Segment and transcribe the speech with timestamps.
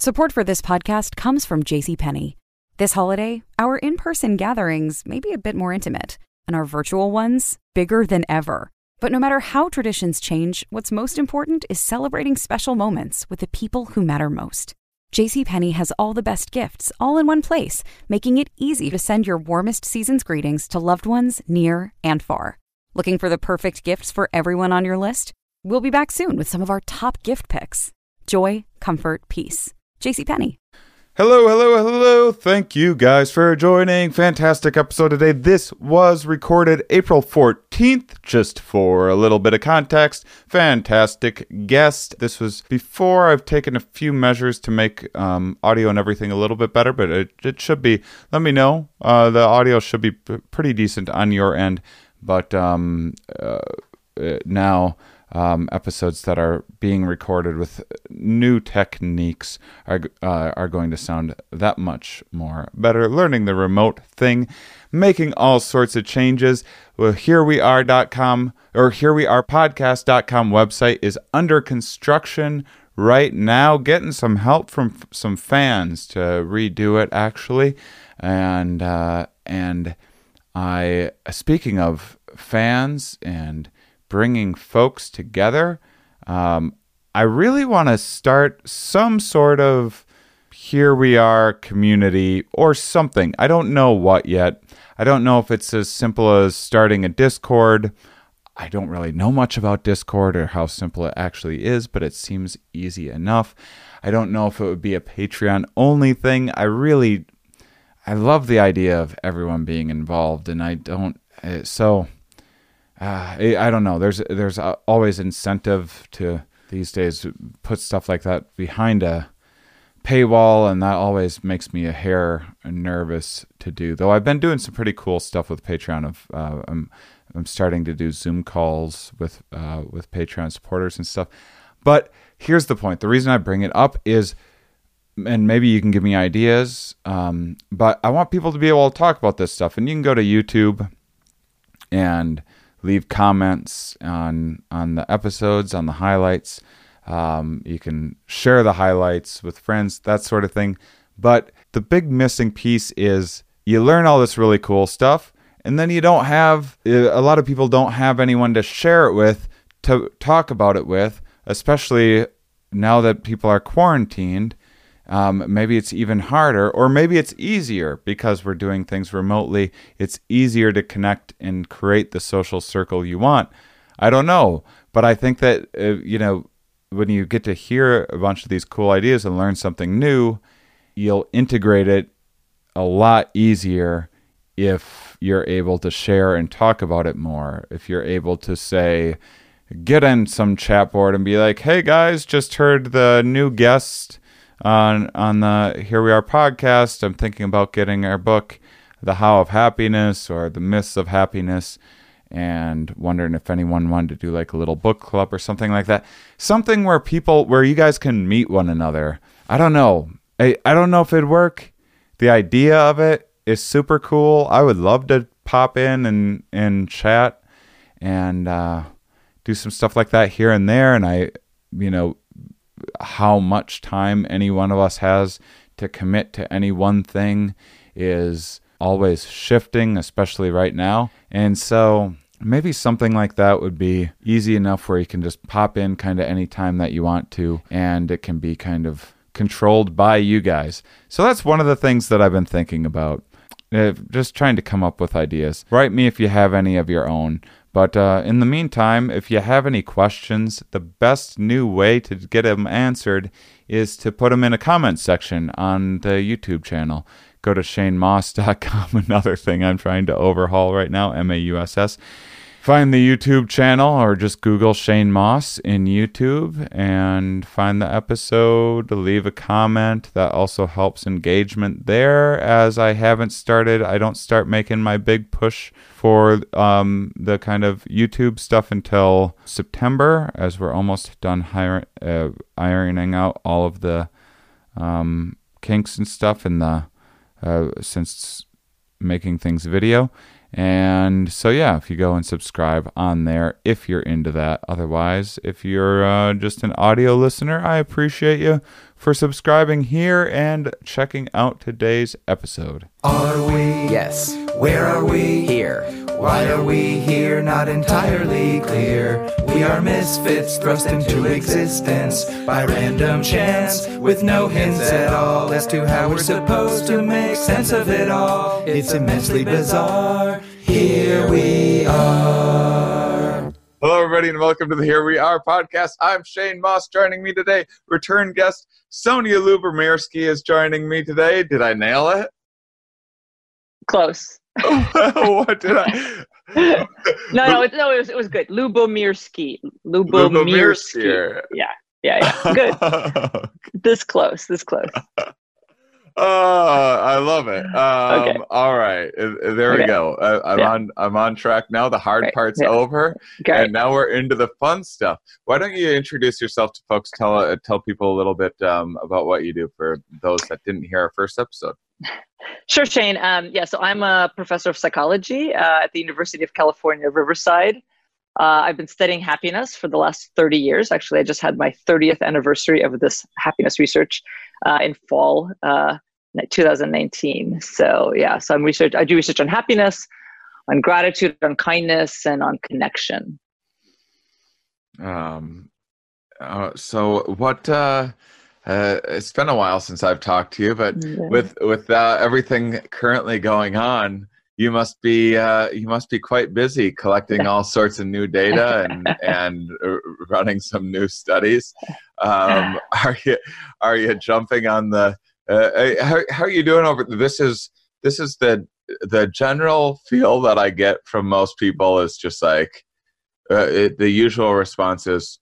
[0.00, 2.36] Support for this podcast comes from JCPenney.
[2.78, 7.10] This holiday, our in person gatherings may be a bit more intimate, and our virtual
[7.10, 8.70] ones bigger than ever.
[8.98, 13.48] But no matter how traditions change, what's most important is celebrating special moments with the
[13.48, 14.72] people who matter most.
[15.12, 19.26] JCPenney has all the best gifts all in one place, making it easy to send
[19.26, 22.56] your warmest season's greetings to loved ones near and far.
[22.94, 25.34] Looking for the perfect gifts for everyone on your list?
[25.62, 27.92] We'll be back soon with some of our top gift picks.
[28.26, 29.74] Joy, comfort, peace.
[30.00, 30.58] JCPenney.
[31.16, 32.32] Hello, hello, hello.
[32.32, 34.10] Thank you guys for joining.
[34.10, 35.32] Fantastic episode today.
[35.32, 40.24] This was recorded April 14th, just for a little bit of context.
[40.48, 42.20] Fantastic guest.
[42.20, 46.36] This was before I've taken a few measures to make um, audio and everything a
[46.36, 48.00] little bit better, but it, it should be.
[48.32, 48.88] Let me know.
[49.02, 51.82] Uh, the audio should be p- pretty decent on your end,
[52.22, 53.58] but um, uh,
[54.18, 54.96] uh now
[55.32, 61.34] um, episodes that are being recorded with new techniques are uh, are going to sound
[61.50, 63.08] that much more better.
[63.08, 64.48] Learning the remote thing,
[64.90, 66.64] making all sorts of changes.
[66.96, 72.64] Well, here we are.com or here we are podcast.com website is under construction
[72.96, 73.76] right now.
[73.76, 77.76] Getting some help from f- some fans to redo it actually,
[78.18, 79.94] and uh, and
[80.54, 83.70] I speaking of fans and
[84.10, 85.80] bringing folks together.
[86.26, 86.74] Um,
[87.14, 90.04] I really want to start some sort of
[90.52, 93.34] here we are community or something.
[93.38, 94.62] I don't know what yet.
[94.98, 97.92] I don't know if it's as simple as starting a Discord.
[98.56, 102.12] I don't really know much about Discord or how simple it actually is, but it
[102.12, 103.54] seems easy enough.
[104.02, 106.50] I don't know if it would be a Patreon only thing.
[106.54, 107.24] I really
[108.06, 112.08] I love the idea of everyone being involved and I don't eh, so
[113.00, 113.98] uh, I don't know.
[113.98, 117.26] There's there's always incentive to these days
[117.62, 119.30] put stuff like that behind a
[120.04, 123.94] paywall, and that always makes me a hair nervous to do.
[123.96, 126.06] Though I've been doing some pretty cool stuff with Patreon.
[126.06, 126.90] Of uh, I'm
[127.34, 131.28] I'm starting to do Zoom calls with uh, with Patreon supporters and stuff.
[131.82, 134.34] But here's the point: the reason I bring it up is,
[135.24, 136.94] and maybe you can give me ideas.
[137.06, 139.94] Um, but I want people to be able to talk about this stuff, and you
[139.94, 140.90] can go to YouTube
[141.90, 142.42] and
[142.82, 146.60] leave comments on on the episodes, on the highlights.
[147.06, 150.76] Um, you can share the highlights with friends, that sort of thing.
[151.18, 155.32] But the big missing piece is you learn all this really cool stuff,
[155.64, 159.14] and then you don't have a lot of people don't have anyone to share it
[159.14, 159.48] with,
[159.82, 162.26] to talk about it with, especially
[162.72, 164.54] now that people are quarantined.
[165.10, 169.72] Um, maybe it's even harder, or maybe it's easier because we're doing things remotely.
[169.98, 173.48] It's easier to connect and create the social circle you want.
[173.98, 174.62] I don't know,
[174.92, 176.48] but I think that uh, you know
[176.90, 180.38] when you get to hear a bunch of these cool ideas and learn something new,
[180.94, 182.10] you'll integrate it
[182.76, 184.08] a lot easier
[184.56, 187.66] if you're able to share and talk about it more.
[187.70, 189.16] If you're able to say,
[189.82, 194.20] get in some chat board and be like, hey guys, just heard the new guest
[194.62, 197.02] on on the Here We Are podcast.
[197.02, 198.60] I'm thinking about getting our book,
[199.02, 201.78] The How of Happiness or The Myths of Happiness,
[202.30, 205.86] and wondering if anyone wanted to do like a little book club or something like
[205.86, 206.04] that.
[206.36, 209.20] Something where people where you guys can meet one another.
[209.48, 210.10] I don't know.
[210.38, 211.72] I, I don't know if it'd work.
[212.18, 214.46] The idea of it is super cool.
[214.50, 217.42] I would love to pop in and, and chat
[218.00, 218.84] and uh,
[219.44, 220.94] do some stuff like that here and there.
[220.94, 221.30] And I,
[221.72, 222.16] you know,
[223.00, 225.38] how much time any one of us has
[225.76, 227.54] to commit to any one thing
[227.94, 231.10] is always shifting, especially right now.
[231.30, 235.76] And so maybe something like that would be easy enough where you can just pop
[235.76, 239.14] in kind of any time that you want to, and it can be kind of
[239.32, 240.82] controlled by you guys.
[241.08, 243.22] So that's one of the things that I've been thinking about.
[243.72, 245.64] Uh, just trying to come up with ideas.
[245.70, 247.40] Write me if you have any of your own.
[247.72, 252.16] But uh, in the meantime, if you have any questions, the best new way to
[252.16, 253.30] get them answered
[253.68, 257.06] is to put them in a comment section on the YouTube channel.
[257.42, 261.78] Go to shanemauss.com, another thing I'm trying to overhaul right now, M A U S
[261.78, 261.96] S
[262.60, 268.90] find the YouTube channel or just Google Shane Mauss in YouTube and find the episode,
[268.90, 270.10] leave a comment.
[270.12, 275.30] That also helps engagement there as I haven't started, I don't start making my big
[275.30, 281.40] push for um, the kind of YouTube stuff until September as we're almost done
[282.02, 282.28] uh,
[282.58, 284.10] ironing out all of the
[284.76, 286.84] um, kinks and stuff in the
[287.42, 288.44] uh, since
[289.00, 290.10] making things video.
[290.52, 294.60] And so, yeah, if you go and subscribe on there, if you're into that.
[294.68, 298.60] Otherwise, if you're uh, just an audio listener, I appreciate you
[298.96, 302.88] for subscribing here and checking out today's episode.
[303.04, 303.62] Are we?
[303.90, 304.34] Yes.
[304.60, 305.46] Where are we?
[305.46, 305.90] Here.
[306.18, 307.40] Why are we here?
[307.40, 309.32] Not entirely clear.
[309.48, 315.66] We are misfits thrust into existence by random chance with no hints at all as
[315.68, 318.62] to how we're supposed to make sense of it all.
[318.66, 320.40] It's immensely bizarre.
[320.60, 323.54] Here we are.
[323.80, 325.92] Hello, everybody, and welcome to the Here We Are podcast.
[326.02, 326.86] I'm Shane Mauss.
[326.88, 331.44] Joining me today, return guest Sonja Lyubomirsky is joining me today.
[331.44, 332.28] Did I nail it?
[333.86, 334.39] Close.
[335.44, 336.24] what did I?
[337.32, 338.48] no, no, it, no, it was, it was good.
[338.48, 339.60] Lyubomirsky.
[339.86, 341.40] Lyubomirsky.
[341.52, 341.66] Yeah,
[342.02, 342.54] yeah, yeah.
[342.54, 343.48] Good.
[343.82, 344.46] this close.
[344.46, 344.88] This close.
[346.16, 347.64] Oh, I love it.
[347.66, 348.38] Um, Okay.
[348.50, 349.86] All right, Uh, uh, there we Okay.
[349.86, 350.14] go.
[350.14, 350.72] Uh, I'm Yeah.
[350.72, 350.90] on.
[350.96, 351.88] I'm on track now.
[351.88, 352.34] The hard Right.
[352.34, 352.68] part's Yeah.
[352.68, 353.64] over, Okay.
[353.64, 355.18] and now we're into the fun stuff.
[355.44, 357.10] Why don't you introduce yourself to folks?
[357.16, 360.60] Tell uh, tell people a little bit um, about what you do for those that
[360.66, 361.76] didn't hear our first episode.
[362.68, 363.16] Sure, Shane.
[363.16, 367.76] Um, yeah, so I'm a professor of psychology uh, at the University of California, Riverside.
[368.38, 370.92] Uh, I've been studying happiness for the last 30 years.
[370.92, 374.22] Actually, I just had my 30th anniversary of this happiness research
[374.64, 375.98] uh, in fall uh,
[376.50, 377.60] 2019.
[377.60, 378.94] So yeah, so I'm research.
[378.94, 380.06] I do research on happiness,
[380.70, 383.38] on gratitude, on kindness, and on connection.
[385.02, 385.70] Um,
[386.40, 387.68] uh, so what?
[388.66, 390.94] Uh, it's been a while since I've talked to you, but
[391.30, 394.26] with with uh, everything currently going on,
[394.60, 398.86] you must be uh, you must be quite busy collecting all sorts of new data
[398.90, 399.70] and and
[400.28, 401.72] running some new studies.
[402.18, 403.38] Um, are you
[403.80, 405.16] are you jumping on the?
[405.48, 407.04] Uh, uh, how how are you doing over?
[407.04, 407.70] This is
[408.02, 408.68] this is the
[409.00, 412.84] the general feel that I get from most people is just like
[413.50, 415.38] uh, it, the usual response is.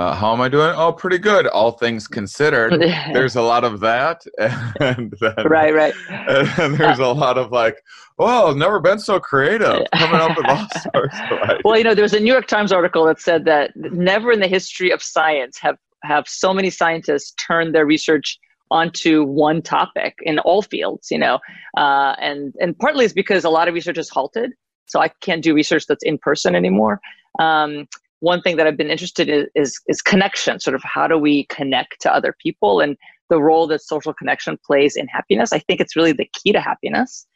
[0.00, 0.72] Uh, how am I doing?
[0.74, 2.80] Oh, pretty good, all things considered
[3.12, 4.24] there's a lot of that
[4.80, 5.92] and then, right, right.
[6.08, 7.76] and there's a lot of like
[8.18, 11.60] oh never been so creative coming up with all sorts of ideas.
[11.66, 14.40] Well, you know, there was a New York Times article that said that never in
[14.40, 18.38] the history of science have have so many scientists turned their research
[18.70, 21.08] onto one topic in all fields.
[21.10, 21.40] You know,
[21.76, 24.52] uh, and and partly it's because a lot of research is halted,
[24.86, 27.02] so I can't do research that's in person anymore.
[27.38, 27.86] Um,
[28.20, 30.60] one thing that I've been interested in is is connection.
[30.60, 32.96] Sort of how do we connect to other people and
[33.28, 35.52] the role that social connection plays in happiness.
[35.52, 37.26] I think it's really the key to happiness.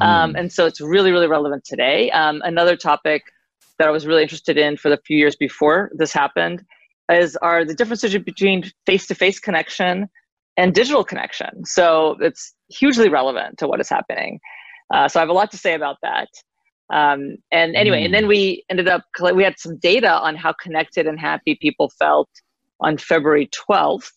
[0.00, 2.10] Um, and so it's really, really relevant today.
[2.10, 3.22] Um, another topic
[3.78, 6.64] that I was really interested in for the few years before this happened
[7.12, 10.08] is are the differences between face-to-face connection
[10.56, 11.64] and digital connection.
[11.64, 14.40] So it's hugely relevant to what is happening.
[14.92, 16.28] Uh, so I have a lot to say about that.
[16.92, 19.04] Um, and anyway, and then we ended up
[19.34, 22.28] we had some data on how connected and happy people felt
[22.80, 24.12] on February 12th.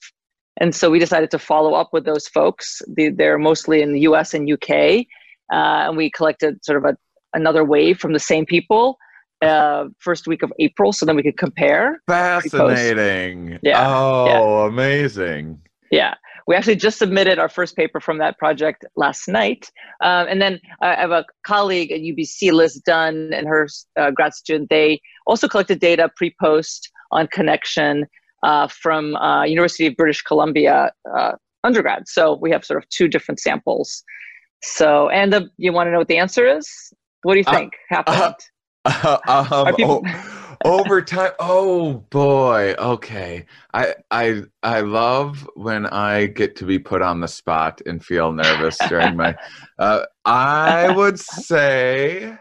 [0.59, 2.81] And so we decided to follow up with those folks.
[2.87, 5.05] They, they're mostly in the US and UK
[5.51, 6.97] uh, and we collected sort of a,
[7.33, 8.97] another wave from the same people
[9.41, 12.01] uh, first week of April, so then we could compare.
[12.07, 15.61] fascinating Yeah, oh amazing
[15.91, 16.15] Yeah,
[16.47, 19.69] we actually just submitted our first paper from that project last night,
[20.01, 23.67] um, and then I have a colleague at UBC, Liz Dunn, and her
[23.99, 24.69] uh, grad student.
[24.69, 28.05] They also collected data pre-post on connection
[28.43, 31.33] uh, from uh, University of British Columbia uh,
[31.63, 32.07] undergrad.
[32.07, 34.03] So we have sort of two different samples.
[34.63, 36.67] So, and the, you want to know what the answer is?
[37.23, 38.35] What do you Uh, think happened?
[39.27, 46.57] um, people- oh, over time oh boy okay i i i love when i get
[46.57, 49.33] to be put on the spot and feel nervous during my
[49.79, 52.37] uh, i would say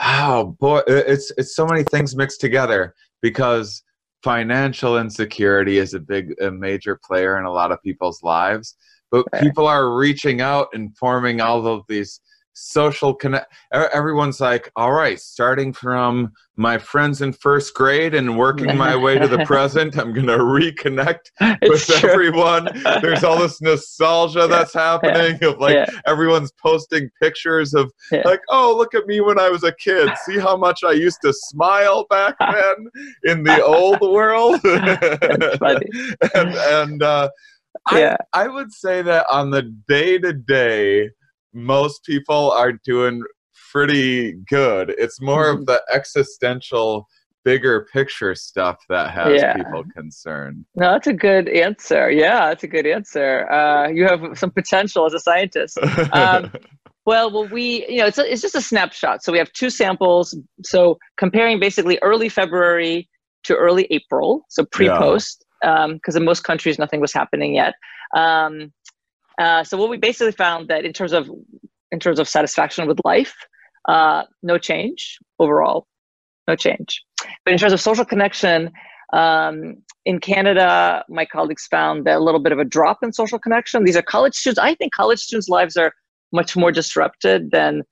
[0.00, 3.82] oh boy it's it's so many things mixed together because
[4.22, 8.76] financial insecurity is a big a major player in a lot of people's lives
[9.10, 9.42] but Right.
[9.42, 12.20] people are reaching out and forming all of these
[12.60, 18.76] social connect everyone's like all right starting from my friends in first grade and working
[18.76, 21.30] my way to the present i'm going to reconnect
[21.68, 22.10] with true.
[22.10, 22.68] everyone
[23.00, 25.86] there's all this nostalgia that's happening of like Yeah.
[26.06, 28.22] everyone's posting pictures of Yeah.
[28.24, 31.20] like oh look at me when i was a kid see how much i used
[31.22, 32.88] to smile back then
[33.24, 34.60] in the old world
[36.34, 37.28] and and uh
[37.92, 38.16] Yeah.
[38.34, 41.10] I, I would say that on the day to day
[41.52, 43.22] most people are doing
[43.72, 45.60] pretty good it's more Mm-hmm.
[45.60, 47.06] of the existential
[47.44, 49.54] bigger picture stuff that has Yeah.
[49.56, 52.10] people concerned No, that's a good answer.
[52.10, 53.50] Yeah, that's a good answer.
[53.50, 55.78] Uh, you have some potential as a scientist.
[56.12, 56.50] Um,
[57.06, 59.22] Well, well, we, you know, it's, a, it's just a snapshot.
[59.24, 60.36] So we have two samples.
[60.62, 63.08] So comparing basically early February
[63.44, 65.42] to early April, so pre-post.
[65.62, 67.72] because um, in most countries nothing was happening yet.
[68.14, 68.74] Um,
[69.38, 71.30] uh, so what we basically found that in terms of
[71.90, 73.34] in terms of satisfaction with life,
[73.88, 75.86] uh, no change overall,
[76.46, 77.02] no change.
[77.44, 78.70] But in terms of social connection,
[79.12, 83.38] um, in Canada, my colleagues found that a little bit of a drop in social
[83.38, 83.84] connection.
[83.84, 84.58] These are college students.
[84.58, 85.92] I think college students' lives are
[86.32, 87.82] much more disrupted than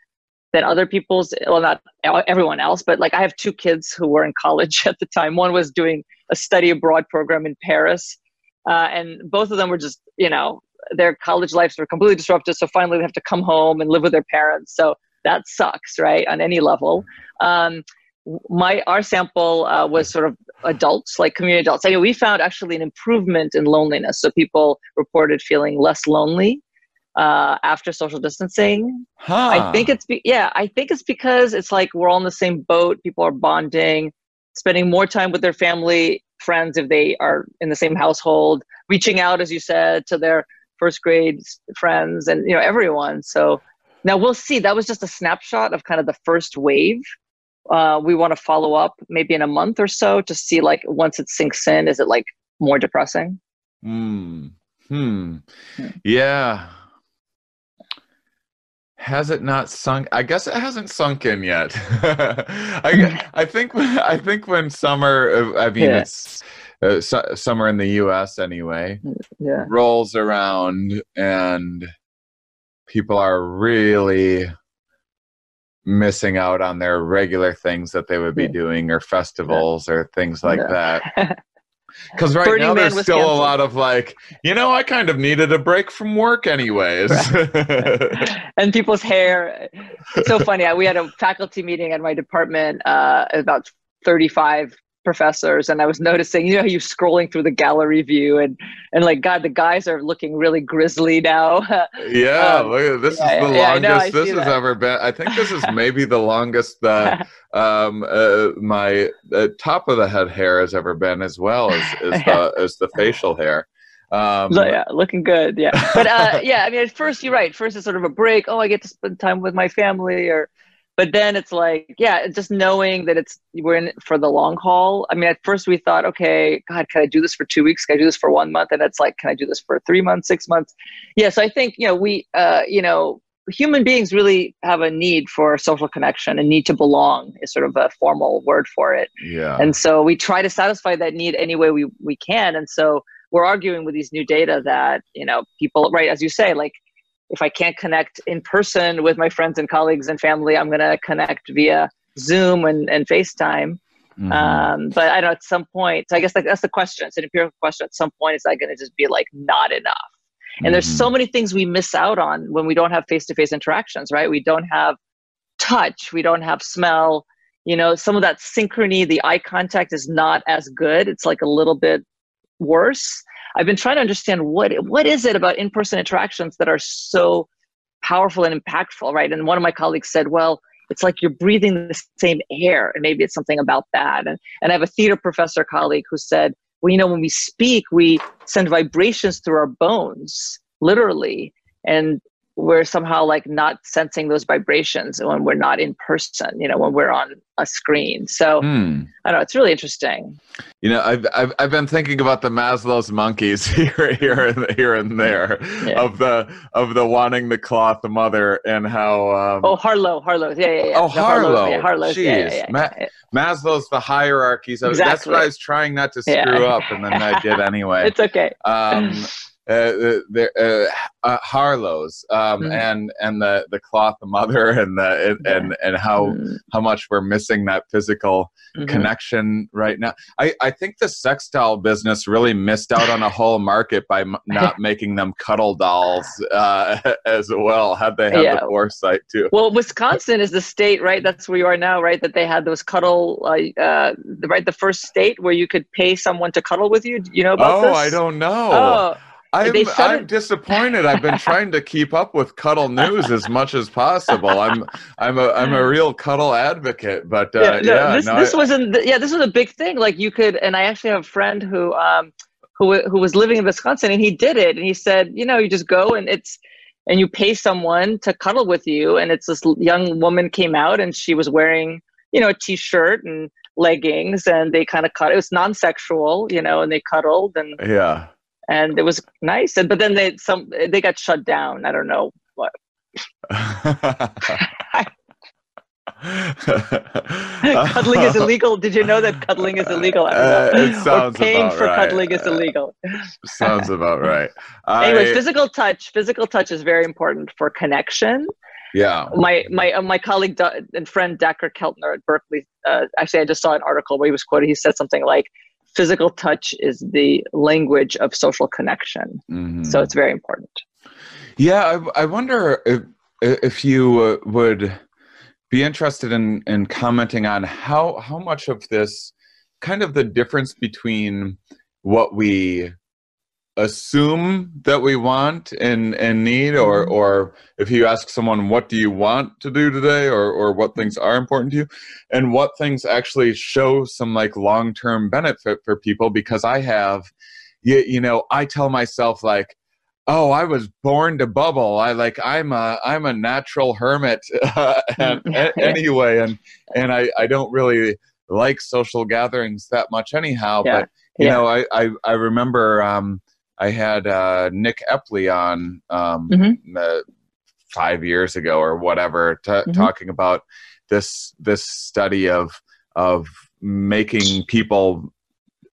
[0.52, 1.32] than other people's.
[1.46, 4.98] Well, not everyone else, but like I have two kids who were in college at
[4.98, 5.36] the time.
[5.36, 8.18] One was doing a study abroad program in Paris,
[8.68, 10.60] uh, and both of them were just you know
[10.92, 12.56] their college lives were completely disrupted.
[12.56, 14.74] So finally, they have to come home and live with their parents.
[14.74, 16.26] So that sucks, right?
[16.28, 17.04] On any level.
[17.40, 17.82] Um,
[18.48, 21.84] my our sample uh, was sort of adults, like community adults.
[21.84, 24.20] I mean, we found actually an improvement in loneliness.
[24.20, 26.60] So people reported feeling less lonely
[27.16, 29.06] uh, after social distancing.
[29.16, 29.50] Huh.
[29.52, 32.30] I think it's be- yeah, I think it's because it's like we're all in the
[32.30, 33.02] same boat.
[33.02, 34.12] People are bonding,
[34.56, 39.20] spending more time with their family, friends if they are in the same household, reaching
[39.20, 40.44] out, as you said, to their
[40.78, 41.40] first grade
[41.76, 43.22] friends and you know everyone.
[43.22, 43.60] So
[44.04, 44.58] now we'll see.
[44.58, 47.02] That was just a snapshot of kind of the first wave
[47.70, 50.82] uh, we want to follow up maybe in a month or so to see like
[50.86, 52.24] once it sinks in, is it like
[52.60, 53.40] more depressing?
[53.82, 54.48] Hmm.
[54.88, 55.38] Hmm.
[56.04, 56.68] Yeah.
[58.96, 60.08] Has it not sunk?
[60.10, 61.72] I guess it hasn't sunk in yet.
[62.02, 66.00] I, I think I think when summer, I mean, yeah.
[66.00, 66.42] it's
[66.82, 68.38] uh, su- summer in the U.S.
[68.38, 69.00] anyway,
[69.38, 69.64] yeah.
[69.68, 71.86] rolls around and
[72.86, 74.46] people are really
[75.84, 78.48] missing out on their regular things that they would be yeah.
[78.48, 79.94] doing or festivals yeah.
[79.94, 81.00] or things like yeah.
[81.12, 81.44] that.
[82.12, 83.38] Because right Burning now Man there's still canceled.
[83.38, 87.10] a lot of like, you know, I kind of needed a break from work anyways.
[87.10, 88.52] Right.
[88.58, 89.70] and people's hair.
[90.14, 90.70] It's so funny.
[90.74, 93.70] We had a faculty meeting at my department, uh, about
[94.04, 94.76] 35
[95.06, 98.58] professors and I was noticing, you know, you scrolling through the gallery view and
[98.92, 101.60] and like God, the guys are looking really grizzly now.
[102.08, 104.98] yeah, um, look, this yeah, is the yeah, longest this has ever been.
[105.00, 110.08] I think this is maybe the longest that um, uh, my uh, top of the
[110.08, 113.68] head hair has ever been, as well as as the as the facial hair.
[114.10, 115.56] Um, yeah, looking good.
[115.56, 117.54] Yeah, but uh, yeah, I mean, at first you're right.
[117.54, 118.46] First it's sort of a break.
[118.48, 120.48] Oh, I get to spend time with my family, or
[120.96, 125.06] but then it's like yeah just knowing that it's we're in for the long haul.
[125.10, 127.84] I mean at first we thought okay god can i do this for two weeks?
[127.84, 128.70] Can i do this for one month?
[128.72, 130.74] And it's like can i do this for three months six months?
[131.16, 134.90] Yeah so i think you know we uh, you know human beings really have a
[134.90, 136.36] need for social connection.
[136.38, 139.08] And need to belong is sort of a formal word for it.
[139.22, 139.56] Yeah.
[139.60, 142.56] And so we try to satisfy that need any way we, we can.
[142.56, 146.28] And so we're arguing with these new data that you know people right as you
[146.28, 146.72] say like
[147.30, 150.80] if I can't connect in person with my friends and colleagues and family, I'm going
[150.80, 153.78] to connect via Zoom and, and FaceTime.
[154.18, 154.32] Mm-hmm.
[154.32, 157.06] Um, but I don't know, at some point, so I guess like, that's the question.
[157.06, 157.84] It's an empirical question.
[157.84, 159.94] At some point, is that going to just be like not enough?
[160.58, 160.72] And mm-hmm.
[160.72, 163.52] there's so many things we miss out on when we don't have face to face
[163.52, 164.30] interactions, right?
[164.30, 164.96] We don't have
[165.58, 167.26] touch, we don't have smell.
[167.66, 171.08] You know, some of that synchrony, the eye contact is not as good.
[171.08, 172.02] It's like a little bit
[172.58, 173.22] worse.
[173.56, 177.48] I've been trying to understand what what is it about in-person interactions that are so
[178.02, 179.32] powerful and impactful, right?
[179.32, 180.60] And one of my colleagues said, well,
[180.90, 184.26] it's like you're breathing the same air, and maybe it's something about that.
[184.26, 187.28] And and I have a theater professor colleague who said, well, you know, when we
[187.28, 191.52] speak, we send vibrations through our bones, literally,
[191.86, 192.20] and
[192.56, 196.92] we're somehow like not sensing those vibrations when we're not in person you know when
[196.94, 199.06] we're on a screen so mm.
[199.24, 200.38] i don't know it's really interesting
[200.80, 204.94] you know i've i've, I've been thinking about the maslow's monkeys here here and here
[204.94, 206.00] and there yeah.
[206.00, 210.66] of the of the wanting the cloth mother and how um, oh harlow harlow yeah
[210.66, 210.98] yeah, yeah.
[210.98, 212.24] oh harlow yeah, harlow Jeez.
[212.24, 215.10] Yeah, yeah, Ma- maslow's the hierarchies exactly.
[215.10, 218.20] that's what i was trying not to screw up and then i did anyway it's
[218.20, 219.12] okay um
[219.68, 220.86] uh, uh,
[221.24, 222.72] uh, Harlow's um, mm.
[222.72, 225.56] and and the the cloth mother and the yeah.
[225.56, 226.56] and and how mm.
[226.72, 228.86] how much we're missing that physical mm-hmm.
[228.86, 230.14] connection right now.
[230.38, 234.20] I I think the sex doll business really missed out on a whole market by
[234.20, 237.96] m- not making them cuddle dolls uh, as well.
[237.96, 238.60] Had they had yeah.
[238.60, 239.48] the foresight to.
[239.52, 241.22] Well, Wisconsin is the state, right?
[241.22, 242.20] That's where you are now, right?
[242.20, 244.14] That they had those cuddle, uh, uh
[244.46, 244.64] right?
[244.64, 247.22] The first state where you could pay someone to cuddle with you.
[247.32, 247.90] You know about oh, this?
[247.90, 248.70] Oh, I don't know.
[248.72, 249.16] Oh.
[249.56, 251.06] I'm, I'm disappointed.
[251.06, 254.48] I've been trying to keep up with Cuddle News as much as possible.
[254.48, 254.84] I'm
[255.18, 258.54] I'm a I'm a real Cuddle advocate, but uh, yeah, no, yeah, this no, this
[258.54, 259.98] I, wasn't yeah this was a big thing.
[259.98, 262.32] Like you could, and I actually have a friend who um
[262.78, 265.58] who who was living in Wisconsin, and he did it, and he said, you know,
[265.58, 266.58] you just go and it's
[267.08, 271.00] and you pay someone to cuddle with you, and it's this young woman came out,
[271.00, 272.00] and she was wearing
[272.32, 276.62] you know a t-shirt and leggings and they kind of cut it was non-sexual you
[276.62, 278.26] know and they cuddled and yeah
[278.68, 282.06] and it was nice and but then they some they got shut down i don't
[282.06, 282.72] know what
[287.92, 288.76] cuddling is illegal.
[288.76, 290.26] Did you know that cuddling is illegal?
[290.26, 291.96] Uh, it sounds or paying about for right.
[291.96, 292.94] cuddling is illegal.
[293.46, 294.50] sounds about right.
[294.88, 296.10] Anyways, I- physical touch.
[296.12, 298.46] Physical touch is very important for connection.
[298.94, 299.28] yeah.
[299.34, 300.60] My my uh, my colleague
[300.94, 302.66] and friend Dacher Keltner at Berkeley.
[302.86, 304.68] Uh, actually, I just saw an article where he was quoted.
[304.68, 305.46] He said something like,
[305.96, 309.86] "Physical touch is the language of social connection." Mhm.
[309.86, 310.70] So it's very important.
[311.56, 311.82] Yeah,
[312.16, 313.02] I, I wonder if
[313.42, 314.92] if you uh, would
[315.70, 319.32] be interested in in commenting on how how much of this
[319.80, 321.58] kind of the difference between
[322.02, 322.92] what we
[323.76, 327.10] assume that we want and and need or Mhm.
[327.10, 330.94] or if you ask someone what do you want to do today or or what
[330.94, 331.86] things are important to you
[332.30, 337.24] and what things actually show some like long-term benefit for people because I have
[337.82, 339.76] you, you know I tell myself like
[340.28, 344.40] oh i was born to bubble i like i'm a i'm a natural hermit
[344.74, 346.58] uh, and, a- anyway and
[346.96, 348.16] and i i don't really
[348.48, 351.00] like social gatherings that much anyhow Yeah.
[351.00, 351.52] but you Yeah.
[351.54, 353.40] know I, I i remember um
[353.78, 356.78] i had uh nick epley on um Mhm.
[356.96, 357.20] uh,
[357.92, 359.92] five years ago or whatever t- Mhm.
[359.94, 360.62] talking about
[361.08, 362.70] this this study of
[363.14, 363.46] of
[363.80, 365.32] making people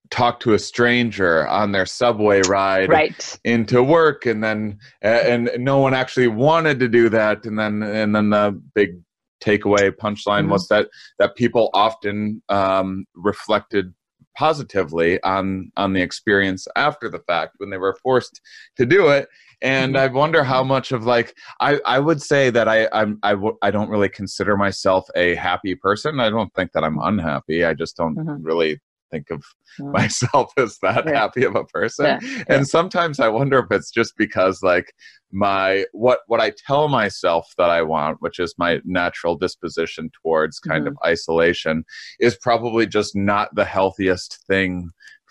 [0.09, 3.39] talk to a stranger on their subway ride Right.
[3.45, 8.15] into work and then and no one actually wanted to do that and then and
[8.15, 8.99] then the big
[9.43, 10.49] takeaway punchline Mhm.
[10.49, 10.87] was that
[11.19, 13.93] that people often um, reflected
[14.35, 18.41] positively on on the experience after the fact when they were forced
[18.77, 19.27] to do it
[19.61, 19.99] and Mhm.
[19.99, 23.57] i wonder how much of like i i would say that i i'm I w-
[23.61, 27.73] I don't really consider myself a happy person i don't think that i'm unhappy i
[27.73, 28.39] just don't Mhm.
[28.41, 28.79] really
[29.13, 29.43] think of
[29.79, 31.19] myself as that Yeah.
[31.19, 34.93] happy of a person Yeah, and sometimes i wonder if it's just because like
[35.31, 40.59] my what what i tell myself that i want which is my natural disposition towards
[40.59, 40.89] kind mm-hmm.
[40.89, 41.83] of isolation
[42.19, 44.89] is probably just not the healthiest thing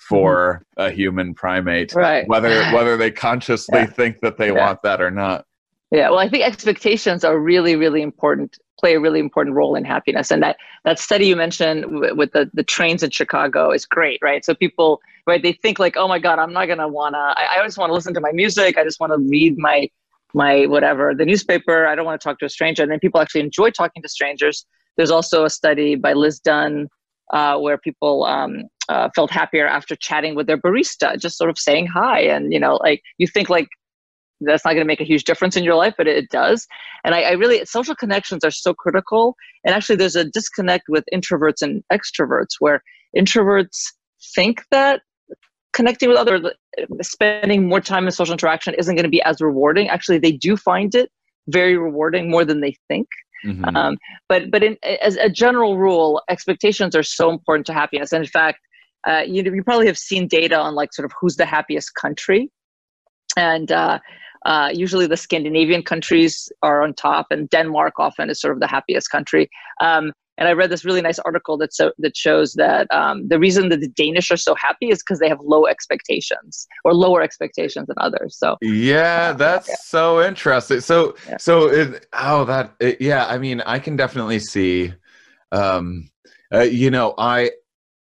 [0.08, 0.88] for mm-hmm.
[0.88, 2.26] a human primate Right.
[2.28, 3.86] whether whether they consciously Yeah.
[3.86, 4.66] think that they Yeah.
[4.66, 5.44] want that or not
[5.90, 8.56] Yeah, well, I think expectations are really, really important.
[8.82, 12.32] Play a really important role in happiness, and that that study you mentioned w- with
[12.32, 14.44] the the trains in Chicago is great, right?
[14.44, 17.32] So people, right, they think like, oh my God, I'm not gonna wanna.
[17.36, 18.76] I, I just want to listen to my music.
[18.76, 19.88] I just want to read my
[20.34, 21.86] my whatever the newspaper.
[21.86, 22.82] I don't want to talk to a stranger.
[22.82, 24.66] And then people actually enjoy talking to strangers.
[24.96, 26.88] There's also a study by Liz Dunn
[27.32, 31.58] uh, where people um, uh, felt happier after chatting with their barista, just sort of
[31.58, 33.68] saying hi, and you know, like you think like
[34.46, 36.66] that's not going to make a huge difference in your life, but it does.
[37.04, 39.36] And I, I really, social connections are so critical.
[39.64, 42.82] And actually, there's a disconnect with introverts and extroverts where
[43.16, 43.92] introverts
[44.34, 45.02] think that
[45.72, 46.42] connecting with others,
[47.02, 49.88] spending more time in social interaction isn't going to be as rewarding.
[49.88, 51.10] Actually, they do find it
[51.48, 53.08] very rewarding more than they think.
[53.44, 53.76] Mhm.
[53.76, 58.12] Um, but but in, as a general rule, expectations are so important to happiness.
[58.12, 58.60] And in fact,
[59.06, 61.94] uh, you know, you probably have seen data on like sort of who's the happiest
[61.94, 62.50] country,
[63.36, 63.98] and uh,
[64.44, 68.66] uh, usually the Scandinavian countries are on top, and Denmark often is sort of the
[68.66, 69.48] happiest country.
[69.80, 73.38] Um, and I read this really nice article that so, that shows that um, the
[73.38, 77.22] reason that the Danish are so happy is because they have low expectations or lower
[77.22, 78.36] expectations than others.
[78.38, 79.76] So Yeah, Uh, that's yeah.
[79.84, 80.80] so interesting.
[80.80, 81.36] So, Yeah.
[81.38, 83.26] so it, oh, that it, yeah.
[83.26, 84.94] I mean, I can definitely see.
[85.52, 86.08] Um,
[86.52, 87.50] uh, you know, I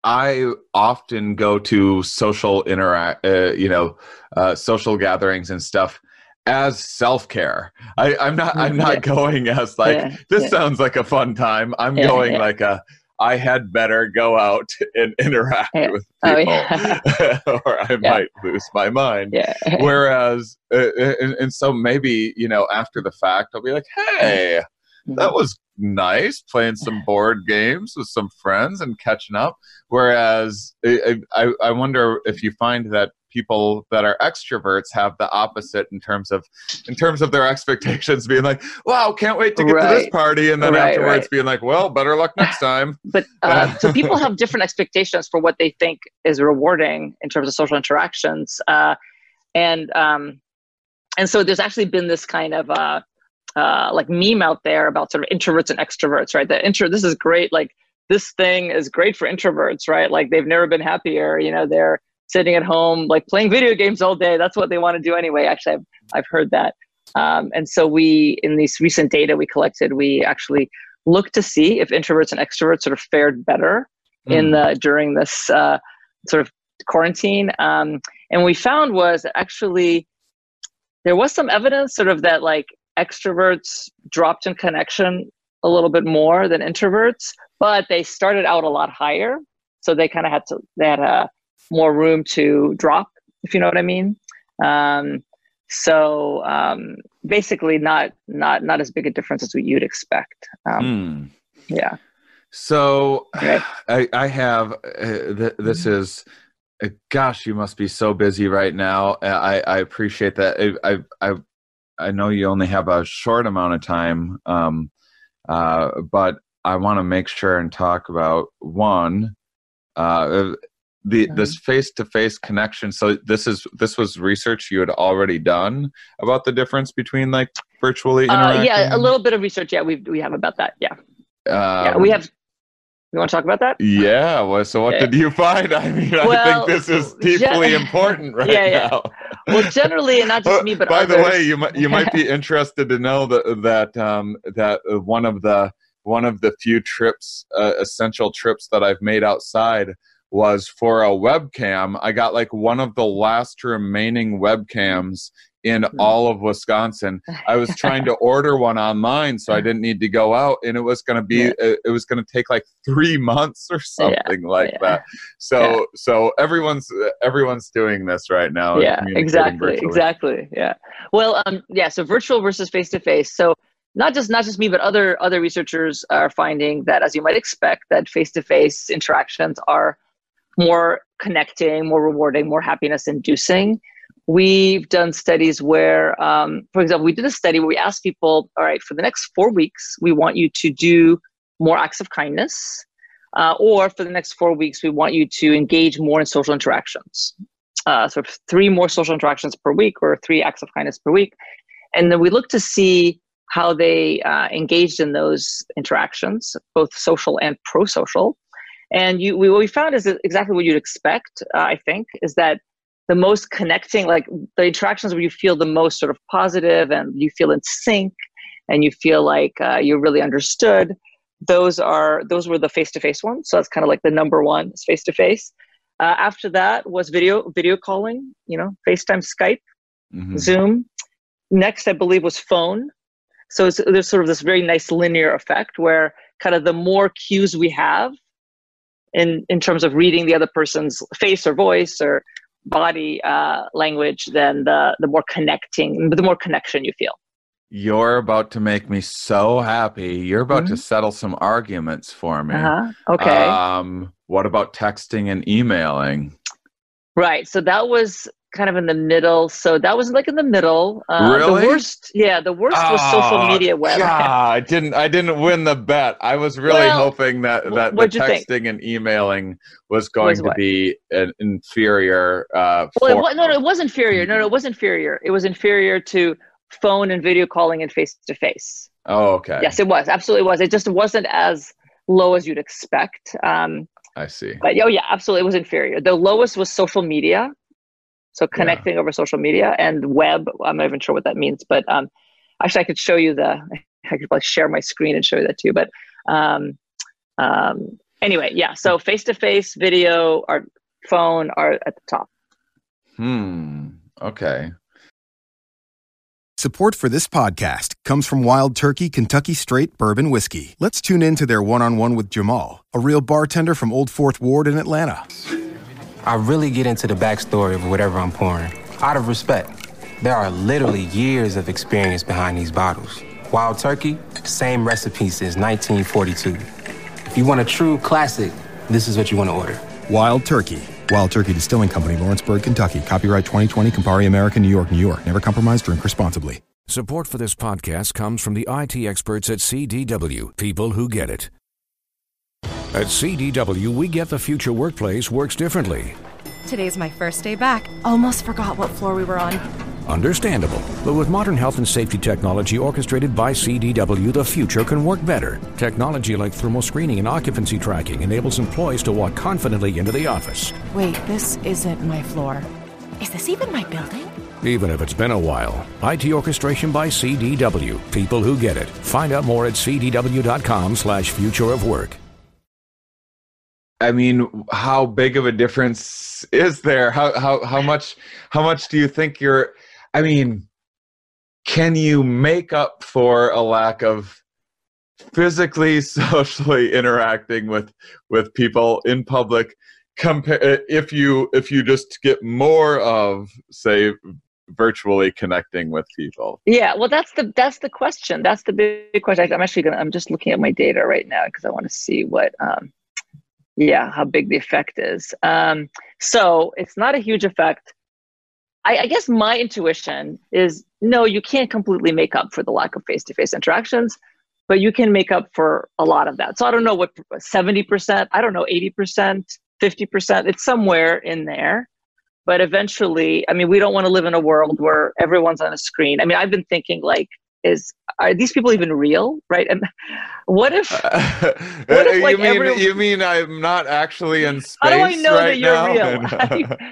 [0.04, 3.98] I often go to social interact, uh, you know,
[4.36, 6.02] uh, social gatherings and stuff
[6.46, 7.74] as self care.
[7.98, 9.00] I I'm not I'm not yeah.
[9.16, 10.50] going as like Yeah, this yeah.
[10.50, 11.74] sounds like a fun time.
[11.80, 12.82] I'm going like a.
[13.18, 17.40] I had better go out and interact with Oh, people, yeah.
[17.48, 19.34] or I might lose my mind
[19.80, 20.90] whereas uh,
[21.22, 24.62] and, and so maybe you know after the fact i'll be like hey
[25.08, 29.58] that was nice playing some board games with some friends and catching up.
[29.89, 35.30] Whereas I, I, I wonder if you find that people that are extroverts have the
[35.32, 36.46] opposite in terms of
[36.88, 40.52] in terms of their expectations being like wow can't wait to get to this party
[40.52, 41.30] and then Right, afterwards right.
[41.30, 42.98] being like well better luck next time.
[43.12, 47.48] But uh, so people have different expectations for what they think is rewarding in terms
[47.50, 48.96] of social interactions uh,
[49.54, 50.39] and um,
[51.18, 53.02] and so there's actually been this kind of uh,
[53.56, 56.48] uh, like meme out there about sort of introverts and extroverts right?
[56.48, 57.72] That intro this is great like
[58.10, 60.12] this thing is great for introverts right?
[60.12, 64.02] Like they've never been happier you know they're sitting at home like playing video games
[64.02, 64.38] all day.
[64.38, 65.46] That's what they want to do anyway.
[65.46, 66.76] Actually i've, I've heard that.
[67.15, 70.70] Um, and so we in these recent data we collected we actually
[71.06, 73.88] looked to see if introverts and extroverts sort of fared better
[74.28, 75.78] in the during this uh,
[76.28, 76.52] sort of
[76.88, 77.52] quarantine.
[77.60, 80.08] Um, and what we found was actually
[81.04, 82.65] there was some evidence sort of that like
[82.98, 85.32] extroverts dropped in connection
[85.64, 89.38] a little bit more than introverts, but they started out a lot higher.
[89.82, 91.28] So they kind of had to they had uh,
[91.72, 93.08] more room to drop,
[93.44, 94.16] if you know what I mean.
[94.64, 95.24] Um,
[95.70, 100.48] so um, basically, not not not as big a difference as what you'd expect.
[100.70, 101.26] Um, Hmm.
[101.70, 101.98] Yeah.
[102.52, 103.62] So Right.
[103.88, 105.90] I, I have uh, th- this Mm-hmm.
[105.90, 106.26] is
[106.84, 111.32] uh, gosh you must be so busy right now I, I appreciate that I, I
[111.32, 111.36] I
[112.00, 114.90] I know you only have a short amount of time um
[115.50, 119.36] uh but I want to make sure and talk about one
[119.96, 120.54] uh
[121.08, 121.36] the Mm-hmm.
[121.36, 125.92] this face to face connection so this is this was research you had already done
[126.20, 129.72] about the difference between like virtually Uh, yeah, a little bit of research.
[129.72, 130.74] Yeah, we we have about that.
[130.80, 130.96] Yeah,
[131.46, 131.98] yeah.
[131.98, 132.32] We Um, have.
[133.14, 133.76] You want to talk about that?
[133.80, 134.42] Yeah.
[134.42, 135.06] Well, so what Yeah.
[135.06, 135.72] did you find?
[135.84, 138.88] I mean, I think this is deeply important right Yeah, yeah.
[138.92, 139.04] now.
[139.48, 141.18] Well, generally, and not just Uh, me, but by others.
[141.18, 145.26] the way, you might you might be interested to know that that um, that one
[145.26, 145.72] of the
[146.04, 149.90] one of the few trips, uh, essential trips that I've made outside
[150.32, 151.98] was for a webcam.
[152.02, 155.32] I got like one of the last remaining webcams
[155.65, 155.99] in Hmm.
[155.99, 157.21] all of Wisconsin.
[157.47, 160.78] I was trying to order one online, so I didn't need to go out, and
[160.78, 161.51] it was going to be Yeah.
[161.60, 164.78] it, it was going to take like three months or something like yeah.
[164.82, 165.04] that.
[165.39, 166.88] So so everyone's
[167.23, 168.80] everyone's doing this right now.
[168.80, 169.88] yeah exactly virtually.
[169.88, 170.73] exactly yeah
[171.12, 173.54] well um yeah so virtual versus face to face so
[173.95, 177.36] not just not just me but other other researchers are finding that as you might
[177.36, 179.97] expect that face to face interactions are
[180.60, 183.80] more connecting more rewarding more happiness inducing
[184.28, 188.50] we've done studies where um, for example we did a study where we asked people
[188.58, 191.20] all right for the next four weeks we want you to do
[191.60, 192.86] more acts of kindness
[193.38, 196.54] uh, or for the next four weeks we want you to engage more in social
[196.54, 197.36] interactions
[197.86, 201.34] uh, of three more social interactions per week or three acts of kindness per week.
[201.96, 203.20] And then we look to see
[203.52, 208.38] how they uh, engaged in those interactions, both social and pro social.
[208.92, 212.36] And you, we, what we found is exactly what you'd expect, uh, I think, is
[212.36, 212.60] that
[213.08, 214.26] the most connecting, like
[214.58, 218.13] the interactions where you feel the most sort of positive and you feel in sync
[218.70, 220.96] and you feel like uh, you're really understood,
[221.48, 223.50] those are those were the face-to-face ones.
[223.50, 225.52] So that's kind of like the number one is face-to-face.
[226.00, 229.60] Uh, after that was video video calling, you know, FaceTime, Skype,
[230.13, 230.39] Mhm.
[230.39, 230.86] Zoom.
[231.52, 232.89] Next, I believe, was phone.
[233.52, 237.10] So it's, there's sort of this very nice linear effect where kind of the more
[237.10, 238.13] cues we have
[239.13, 242.24] in in terms of reading the other person's face or voice or
[242.65, 247.13] body uh, language, then the the more connecting, the more connection you feel.
[247.69, 250.15] You're about to make me so happy.
[250.17, 252.54] You're about to settle some arguments for me.
[252.54, 252.65] Mm-hmm.
[252.65, 253.13] Uh-huh.
[253.15, 253.45] Okay.
[253.45, 256.38] Um, what about texting and emailing?
[257.15, 257.47] Right.
[257.47, 259.50] So that was kind of in the middle.
[259.50, 261.04] So that was like in the middle.
[261.10, 261.62] Uh, Really?
[261.62, 262.12] The worst.
[262.15, 262.41] Yeah.
[262.41, 264.00] The worst was social Oh, media web.
[264.00, 264.94] God, I didn't.
[264.96, 266.18] I didn't win the bet.
[266.22, 268.48] I was really Well, hoping that that the what'd think?
[268.48, 269.58] texting and emailing
[269.89, 270.56] was going Was to what?
[270.58, 272.48] be an inferior.
[272.56, 274.26] Uh, Well, it, form no, no, it was inferior.
[274.26, 275.20] No, no, it was inferior.
[275.24, 276.36] It was inferior to
[276.82, 278.89] phone and video calling and face to face.
[279.06, 279.60] Oh, okay.
[279.62, 280.08] Yes, it was.
[280.08, 280.62] Absolutely was.
[280.62, 281.72] It just wasn't as
[282.08, 283.36] low as you'd expect.
[283.44, 283.88] Um,
[284.18, 284.54] I see.
[284.62, 286.00] but oh yeah, absolutely, it was inferior.
[286.00, 287.52] The lowest was social media.
[288.36, 290.50] So connecting over social media and web.
[290.63, 292.10] I'm not even sure what that means, but um,
[292.62, 293.62] actually, I could show you the.
[294.12, 295.74] I could probably share my screen and show you that too.
[295.74, 295.89] But
[296.30, 296.78] um,
[297.39, 298.76] um, anyway, yeah.
[298.76, 300.65] So face to face, video, or
[301.10, 302.30] phone are at the top.
[303.17, 303.88] Hmm.
[304.21, 304.71] Okay.
[306.58, 310.76] Support for this podcast comes from Wild Turkey Kentucky Straight Bourbon Whiskey.
[310.80, 314.10] Let's tune in to their one on one with Jamal, a real bartender from Old
[314.10, 315.26] Fourth Ward in Atlanta.
[316.26, 319.70] I really get into the backstory of whatever I'm pouring, out of respect.
[320.24, 323.22] There are literally years of experience behind these bottles.
[323.52, 326.56] Wild Turkey, same recipe since 1942.
[327.28, 328.52] If you want a true classic,
[328.90, 329.80] this is what you want to order.
[330.10, 330.82] Wild Turkey.
[331.12, 333.02] Wild Turkey Distilling Company, Lawrenceburg, Kentucky.
[333.02, 335.24] Copyright 2020, Campari American, New York, New York.
[335.28, 336.62] Never compromise, drink responsibly.
[336.88, 341.52] Support for this podcast comes from the IT experts at CDW, people who get it.
[342.96, 346.14] At CDW, we get the future workplace works differently.
[346.66, 347.90] Today's my first day back.
[348.06, 349.56] Almost forgot what floor we were on.
[350.08, 350.82] Understandable.
[351.04, 355.60] But with modern health and safety technology orchestrated by CDW, the future can work better.
[355.76, 360.72] Technology like thermal screening and occupancy tracking enables employees to walk confidently into the office,
[360.94, 362.64] Wait, this isn't my floor.
[363.20, 364.26] Is this even my building?
[364.64, 365.86] even if it's been a while.
[366.02, 368.88] IT orchestration by CDW, people who get it.
[368.88, 372.18] Find out more at cdw.com slash future of work.
[374.02, 377.12] I mean, how big of a difference is there?
[377.12, 378.16] How how how much
[378.50, 379.74] how much do you think you're?
[380.14, 380.68] I mean,
[381.66, 384.42] can you make up for a lack of
[385.34, 387.94] physically, socially interacting with
[388.30, 389.76] with people in public?
[390.18, 394.14] Compare if you if you just get more of say
[394.70, 399.54] virtually connecting with people yeah well that's the that's the question that's the big question
[399.54, 401.94] i'm actually gonna i'm just looking at my data right now because i want to
[401.94, 402.92] see what um
[403.78, 405.34] yeah how big the effect is.
[405.44, 407.94] Um so it's not a huge effect.
[408.86, 412.96] I, I guess my intuition is no you can't completely make up for the lack
[412.96, 414.18] of face-to-face interactions
[414.68, 416.58] but you can make up for a lot of that.
[416.58, 419.44] So i don't know what 70% i don't know 80%
[419.82, 421.90] 50% it's somewhere in there.
[422.46, 425.74] But eventually i mean we don't want to live in a world where everyone's on
[425.74, 426.22] a screen.
[426.22, 427.30] I mean i've been thinking like
[427.65, 429.67] is are these people even real right?
[429.69, 429.82] And
[430.45, 430.99] what if, uh,
[431.88, 434.89] what if like, you mean every, you mean i'm not actually in oh, space how
[434.89, 436.56] do i know right that you're now?
[436.56, 436.78] real.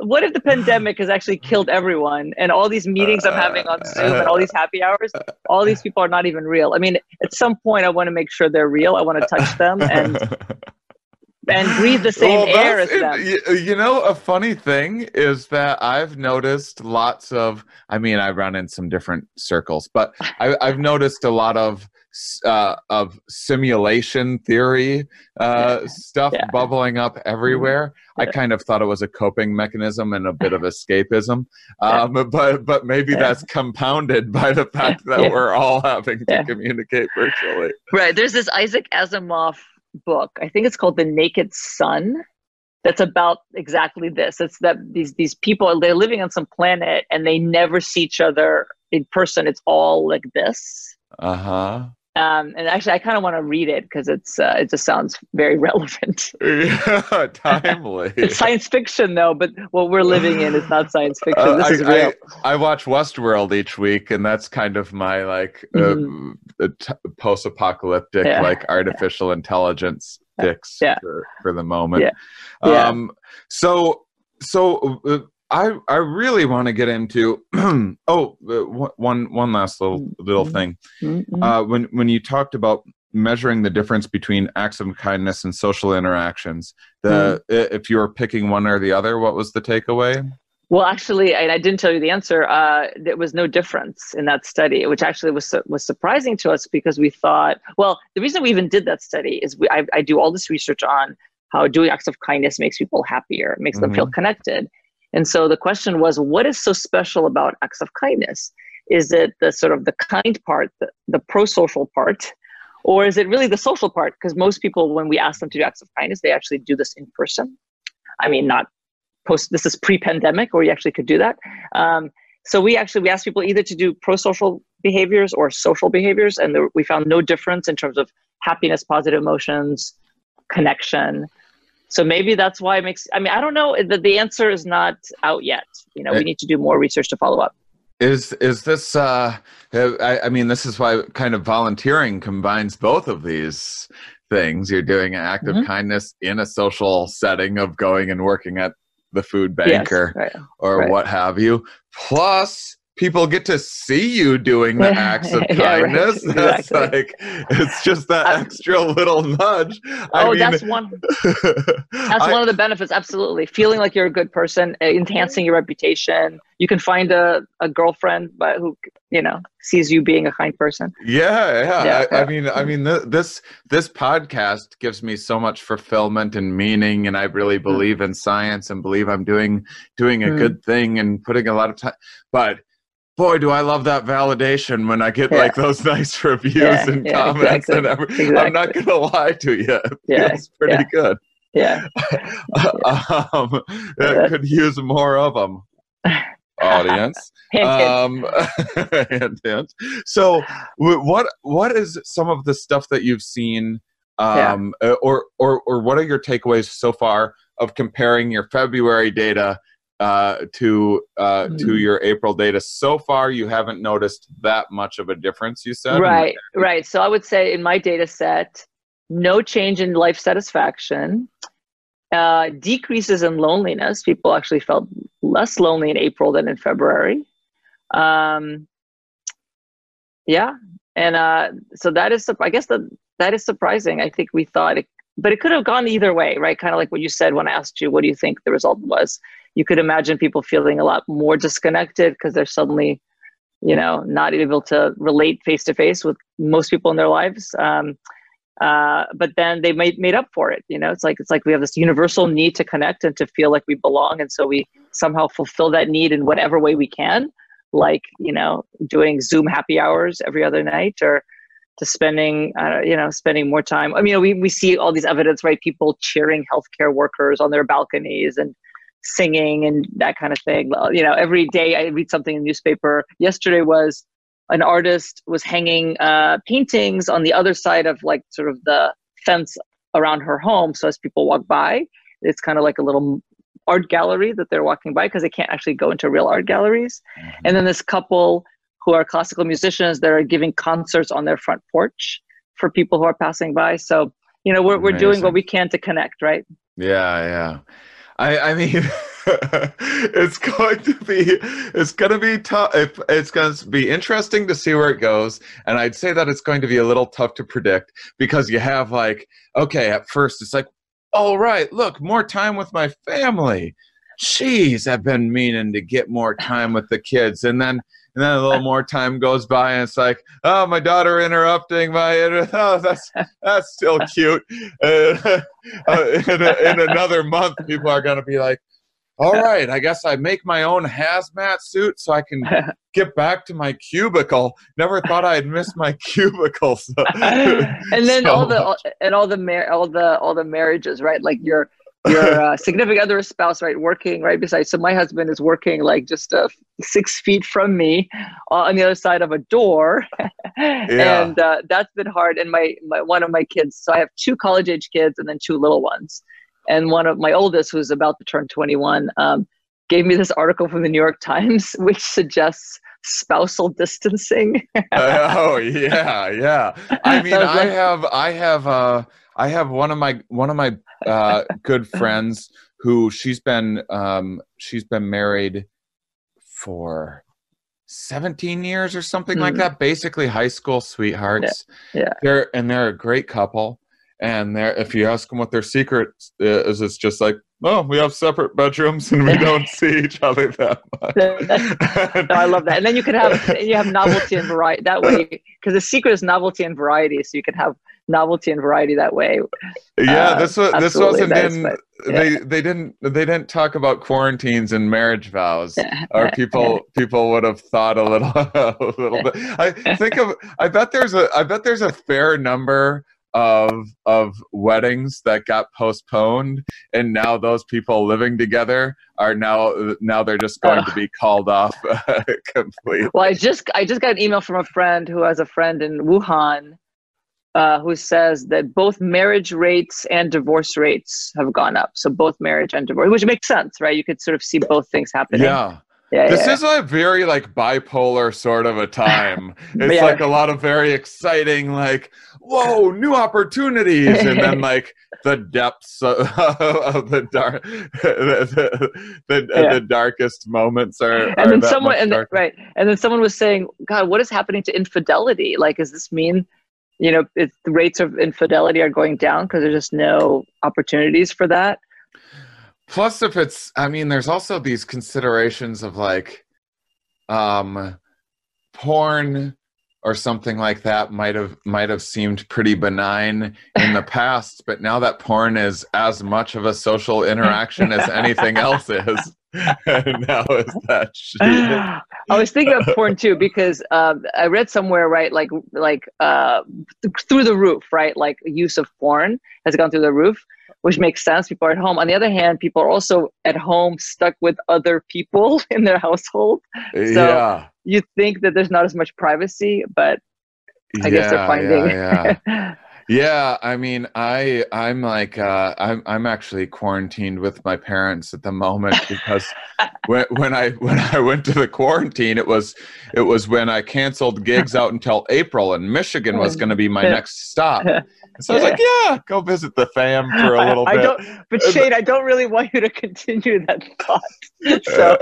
[0.00, 3.84] What if the pandemic has actually killed everyone and all these meetings i'm having on
[3.84, 5.10] zoom and all these happy hours
[5.48, 6.72] all these people are not even real?
[6.72, 8.94] I mean at some point i want to make sure they're real.
[8.94, 10.16] I want to touch them and
[11.48, 13.20] and breathe the same well, air as them.
[13.64, 17.64] You know, a funny thing is that I've noticed lots of.
[17.88, 21.88] I mean, I run in some different circles, but I, have noticed a lot of
[22.44, 25.06] uh, of simulation theory
[25.38, 26.46] uh, stuff yeah.
[26.52, 27.92] bubbling up everywhere.
[28.18, 28.24] Yeah.
[28.24, 31.46] I kind of thought it was a coping mechanism and a bit of escapism,
[31.80, 32.24] um, yeah.
[32.24, 37.72] but but maybe that's compounded by the fact that we're all having to communicate virtually.
[37.92, 38.14] Right.
[38.14, 39.56] There's this Isaac Asimov
[40.06, 40.30] book.
[40.40, 42.22] I think it's called The Naked Sun.
[42.84, 44.40] That's about exactly this.
[44.40, 48.20] It's that these these people they're living on some planet and they never see each
[48.20, 49.46] other in person.
[49.46, 50.96] It's all like this.
[51.18, 51.86] Uh huh.
[52.18, 54.84] Um, and actually, I kind of want to read it because it's uh, it just
[54.84, 56.32] sounds very relevant.
[56.40, 58.12] yeah, timely.
[58.16, 61.48] it's science fiction though, but what we're living in is not science fiction.
[61.48, 62.12] Uh, this I, is real.
[62.42, 66.32] I, I, watch Westworld each week, and that's kind of my like mm-hmm.
[66.60, 68.42] uh, t- post-apocalyptic, yeah.
[68.42, 69.34] like artificial yeah.
[69.34, 70.98] intelligence fix yeah.
[71.00, 72.02] for, for the moment.
[72.64, 72.68] Yeah.
[72.68, 73.12] Um,
[73.48, 74.06] so
[74.40, 77.42] so uh, I I really want to get into
[78.08, 80.24] oh uh, one one last little mm-hmm.
[80.24, 81.42] little thing mm-hmm.
[81.42, 85.94] uh, when when you talked about measuring the difference between acts of kindness and social
[85.94, 87.72] interactions the mm.
[87.72, 90.30] if you were picking one or the other what was the takeaway
[90.68, 94.26] well actually and i didn't tell you the answer uh, there was no difference in
[94.26, 98.42] that study which actually was was surprising to us because we thought well the reason
[98.42, 101.16] we even did that study is we I, I do all this research on
[101.48, 103.86] how doing acts of kindness makes people happier makes mm-hmm.
[103.86, 104.12] them feel mm-hmm.
[104.12, 104.68] connected
[105.12, 108.52] and so the question was, what is so special about acts of kindness?
[108.90, 112.32] Is it the sort of the kind part, the, the pro-social part,
[112.84, 114.14] or is it really the social part?
[114.14, 116.76] Because most people, when we ask them to do acts of kindness, they actually do
[116.76, 117.58] this in person.
[118.20, 118.66] I mean, not
[119.26, 119.50] post.
[119.50, 121.36] This is pre-pandemic, where you actually could do that.
[121.74, 122.10] Um,
[122.46, 126.54] so we actually we asked people either to do pro-social behaviors or social behaviors, and
[126.54, 128.10] there, we found no difference in terms of
[128.42, 129.92] happiness, positive emotions,
[130.50, 131.26] connection.
[131.88, 133.06] So maybe that's why it makes.
[133.12, 133.76] I mean, I don't know.
[133.82, 135.66] The, the answer is not out yet.
[135.94, 137.54] You know, we need to do more research to follow up.
[138.00, 138.94] Is is this?
[138.94, 139.36] Uh,
[139.72, 143.88] I, I mean, this is why kind of volunteering combines both of these
[144.30, 144.70] things.
[144.70, 145.66] You're doing an act of mm-hmm.
[145.66, 148.72] kindness in a social setting of going and working at
[149.12, 150.90] the food banker yes, right, or right.
[150.90, 151.64] what have you.
[151.94, 156.22] Plus, people get to see you doing the acts of kindness.
[156.24, 156.34] yeah, right.
[156.36, 156.98] That's exactly.
[156.98, 157.14] like
[157.50, 159.80] it's just that uh, extra little nudge.
[159.86, 160.90] I oh, mean, that's one.
[161.22, 162.92] that's I, one of the benefits.
[162.92, 166.40] Absolutely, feeling like you're a good person, uh, enhancing your reputation.
[166.58, 168.76] You can find a, a girlfriend, but who
[169.10, 170.92] you know sees you being a kind person.
[171.04, 171.84] Yeah, yeah.
[171.84, 176.56] yeah I, I, mean, I mean, this this podcast gives me so much fulfillment and
[176.56, 177.62] meaning, and I really mm.
[177.62, 178.06] believe mm.
[178.06, 179.64] in science and believe I'm doing
[179.96, 180.38] doing a mm.
[180.38, 181.94] good thing and putting a lot of time,
[182.32, 182.58] but
[183.18, 185.38] boy, do I love that validation when I get yeah.
[185.38, 187.76] like those nice reviews yeah, and yeah, comments exactly.
[187.76, 188.28] and everything.
[188.28, 188.46] Exactly.
[188.46, 189.74] I'm not gonna lie to you.
[189.74, 191.18] It yeah, feels pretty good.
[191.52, 191.88] Yeah.
[193.32, 193.60] um,
[193.98, 195.62] could use more of them.
[196.60, 197.32] Audience.
[197.62, 198.26] um,
[199.10, 199.74] hint, hint.
[200.06, 200.42] So,
[200.76, 203.80] what what is some of the stuff that you've seen,
[204.18, 209.58] um, or or or what are your takeaways so far of comparing your February data
[210.00, 211.58] uh, to uh, mm.
[211.58, 212.60] to your April data.
[212.60, 215.64] So far, you haven't noticed that much of a difference.
[215.66, 216.86] You said right, right.
[216.86, 218.64] So I would say in my data set,
[219.10, 221.28] no change in life satisfaction,
[222.12, 224.02] uh, decreases in loneliness.
[224.02, 224.88] People actually felt
[225.22, 227.24] less lonely in April than in February.
[227.92, 228.68] Um,
[230.26, 230.52] yeah,
[230.94, 234.00] and uh, so that is I guess that that is surprising.
[234.00, 234.86] I think we thought it,
[235.18, 236.56] but it could have gone either way, right?
[236.56, 238.52] Kind of like what you said when I asked you, what do you think the
[238.52, 239.18] result was?
[239.56, 243.00] You could imagine people feeling a lot more disconnected because they're suddenly,
[243.60, 247.52] you know, not able to relate face to face with most people in their lives.
[247.58, 247.98] Um,
[248.60, 250.64] uh, but then they made made up for it.
[250.68, 253.26] You know, it's like it's like we have this universal need to connect and to
[253.26, 256.88] feel like we belong, and so we somehow fulfill that need in whatever way we
[256.88, 257.30] can,
[257.72, 261.22] like you know, doing Zoom happy hours every other night, or
[261.78, 263.94] to spending uh, you know spending more time.
[263.94, 265.60] I mean, we we see all these evidence, right?
[265.60, 268.54] People cheering healthcare workers on their balconies and
[269.02, 270.70] singing and that kind of thing.
[270.92, 273.04] You know, every day I read something in the newspaper.
[273.18, 274.04] Yesterday was
[274.50, 278.92] an artist was hanging uh, paintings on the other side of like sort of the
[279.24, 279.56] fence
[279.94, 280.74] around her home.
[280.74, 281.84] So as people walk by,
[282.22, 283.20] it's kind of like a little
[283.66, 287.02] art gallery that they're walking by because they can't actually go into real art galleries.
[287.18, 287.30] Mm-hmm.
[287.44, 288.44] And then this couple
[288.84, 292.20] who are classical musicians that are giving concerts on their front porch
[292.54, 293.76] for people who are passing by.
[293.76, 294.12] So,
[294.44, 296.44] you know, we're, we're doing what we can to connect, right?
[296.76, 297.58] Yeah, yeah.
[298.18, 298.82] I, I mean,
[299.26, 301.38] it's going to be
[301.74, 302.70] it's going to be tough.
[303.08, 306.40] It's going to be interesting to see where it goes, and I'd say that it's
[306.40, 310.42] going to be a little tough to predict because you have like okay, at first
[310.42, 310.66] it's like,
[311.12, 313.74] all right, look, more time with my family.
[314.20, 317.80] Jeez, I've been meaning to get more time with the kids, and then
[318.18, 321.92] and then a little more time goes by and it's like oh my daughter interrupting
[321.92, 322.18] my
[322.52, 324.42] oh that's that's still cute.
[324.82, 325.40] Uh,
[325.88, 328.60] uh, in, a, in another month people are going to be like
[329.18, 332.42] all right i guess i make my own hazmat suit so i can
[332.94, 334.52] get back to my cubicle.
[334.76, 339.26] Never thought i'd miss my cubicle so, and then so all the all, and all
[339.26, 341.22] the mar- all the all the marriages right?
[341.22, 341.70] Like you're
[342.08, 346.06] your uh, significant other spouse right working right beside so my husband is working like
[346.06, 346.48] just uh,
[346.80, 348.08] six feet from me
[348.50, 350.04] uh, on the other side of a door.
[350.60, 351.22] Yeah.
[351.22, 354.08] and uh, that's been hard and my, my one of my kids so i have
[354.16, 356.22] two college age kids and then two little ones.
[356.68, 359.46] And one of my oldest who's about to turn 21 um,
[359.88, 364.66] gave me this article from the new york times which suggests spousal distancing.
[364.92, 366.74] Oh yeah yeah.
[367.04, 369.04] I mean i have i have uh
[369.38, 374.42] I have one of my one of my uh, good friends who she's been um,
[374.58, 375.66] she's been married
[376.40, 377.24] for
[377.86, 379.42] 17 years or something mm-hmm.
[379.42, 379.78] like that.
[379.78, 381.66] Basically high school sweethearts.
[381.94, 382.12] Yeah, yeah.
[382.22, 383.80] they're and they're a great couple.
[384.20, 386.08] And they're if you ask them what their secret
[386.40, 390.48] is it's just like oh we have separate bedrooms and we don't see each other
[390.58, 391.14] that much.
[391.14, 392.78] No, i love that.
[392.78, 396.10] And then you can have you have novelty and variety that way because the secret
[396.10, 397.76] is novelty and variety so you can have
[398.08, 399.40] novelty and variety that way.
[399.98, 402.12] Yeah, uh, this was this wasn't in but, yeah.
[402.12, 405.78] they they didn't they didn't talk about quarantines and marriage vows,
[406.10, 409.36] or people people would have thought a little a little bit.
[409.58, 414.34] I think of I bet there's a I bet there's a fair number of of
[414.52, 420.60] weddings that got postponed and now those people living together are now now they're just
[420.62, 421.76] going to be called off
[422.54, 425.46] completely well i just i just got an email from a friend who has a
[425.46, 426.72] friend in wuhan
[427.58, 431.90] uh, who says that both marriage rates and divorce rates have gone up.
[431.94, 433.96] So both marriage and divorce, which makes sense, right?
[433.96, 435.42] You could sort of see both things happening.
[435.42, 435.78] Yeah.
[436.10, 436.52] Yeah, this yeah.
[436.54, 439.54] is a very like bipolar sort of a time.
[439.74, 440.04] It's yeah.
[440.04, 444.94] like a lot of very exciting, like whoa, new opportunities, and then like
[445.24, 451.28] the depths of, of the dark, the, the, the, the, darkest moments are.
[451.28, 454.30] And are then someone, and then, right, and then someone was saying, "God, what is
[454.30, 455.56] happening to infidelity?
[455.58, 456.46] Like, does this mean
[456.98, 461.46] you know the rates of infidelity are going down because there's just no opportunities for
[461.46, 461.78] that.
[462.88, 466.44] Plus if it's i mean there's also these considerations of like
[467.28, 467.98] um
[468.72, 469.54] porn
[470.02, 474.80] or something like that might have might have seemed pretty benign in the past but
[474.80, 480.44] now that porn is as much of a social interaction as anything else is now
[480.50, 481.12] is that
[482.30, 486.62] I was thinking of porn too because um, I read somewhere right like like uh,
[487.02, 490.44] th- through the roof right like use of porn has gone through the roof
[490.82, 491.98] which makes sense people are at home.
[491.98, 495.98] On the other hand people are also at home stuck with other people in their
[495.98, 496.60] household.
[496.94, 497.68] So yeah.
[497.84, 500.20] you think that there's not as much privacy but
[501.02, 502.74] I yeah, guess they're finding yeah,
[503.08, 503.28] yeah.
[503.28, 508.42] Yeah, I mean, I I'm like uh, I'm I'm actually quarantined with my parents at
[508.42, 509.46] the moment because
[510.06, 512.74] when when I when I went to the quarantine, it was
[513.14, 516.88] it was when I canceled gigs out until April, and Michigan was going to be
[516.88, 517.86] my next stop.
[518.40, 521.00] So I was like, yeah, go visit the fam for a little I, bit.
[521.00, 524.22] I don't, but Shane, I don't really want you to continue that thought.
[524.84, 525.18] So,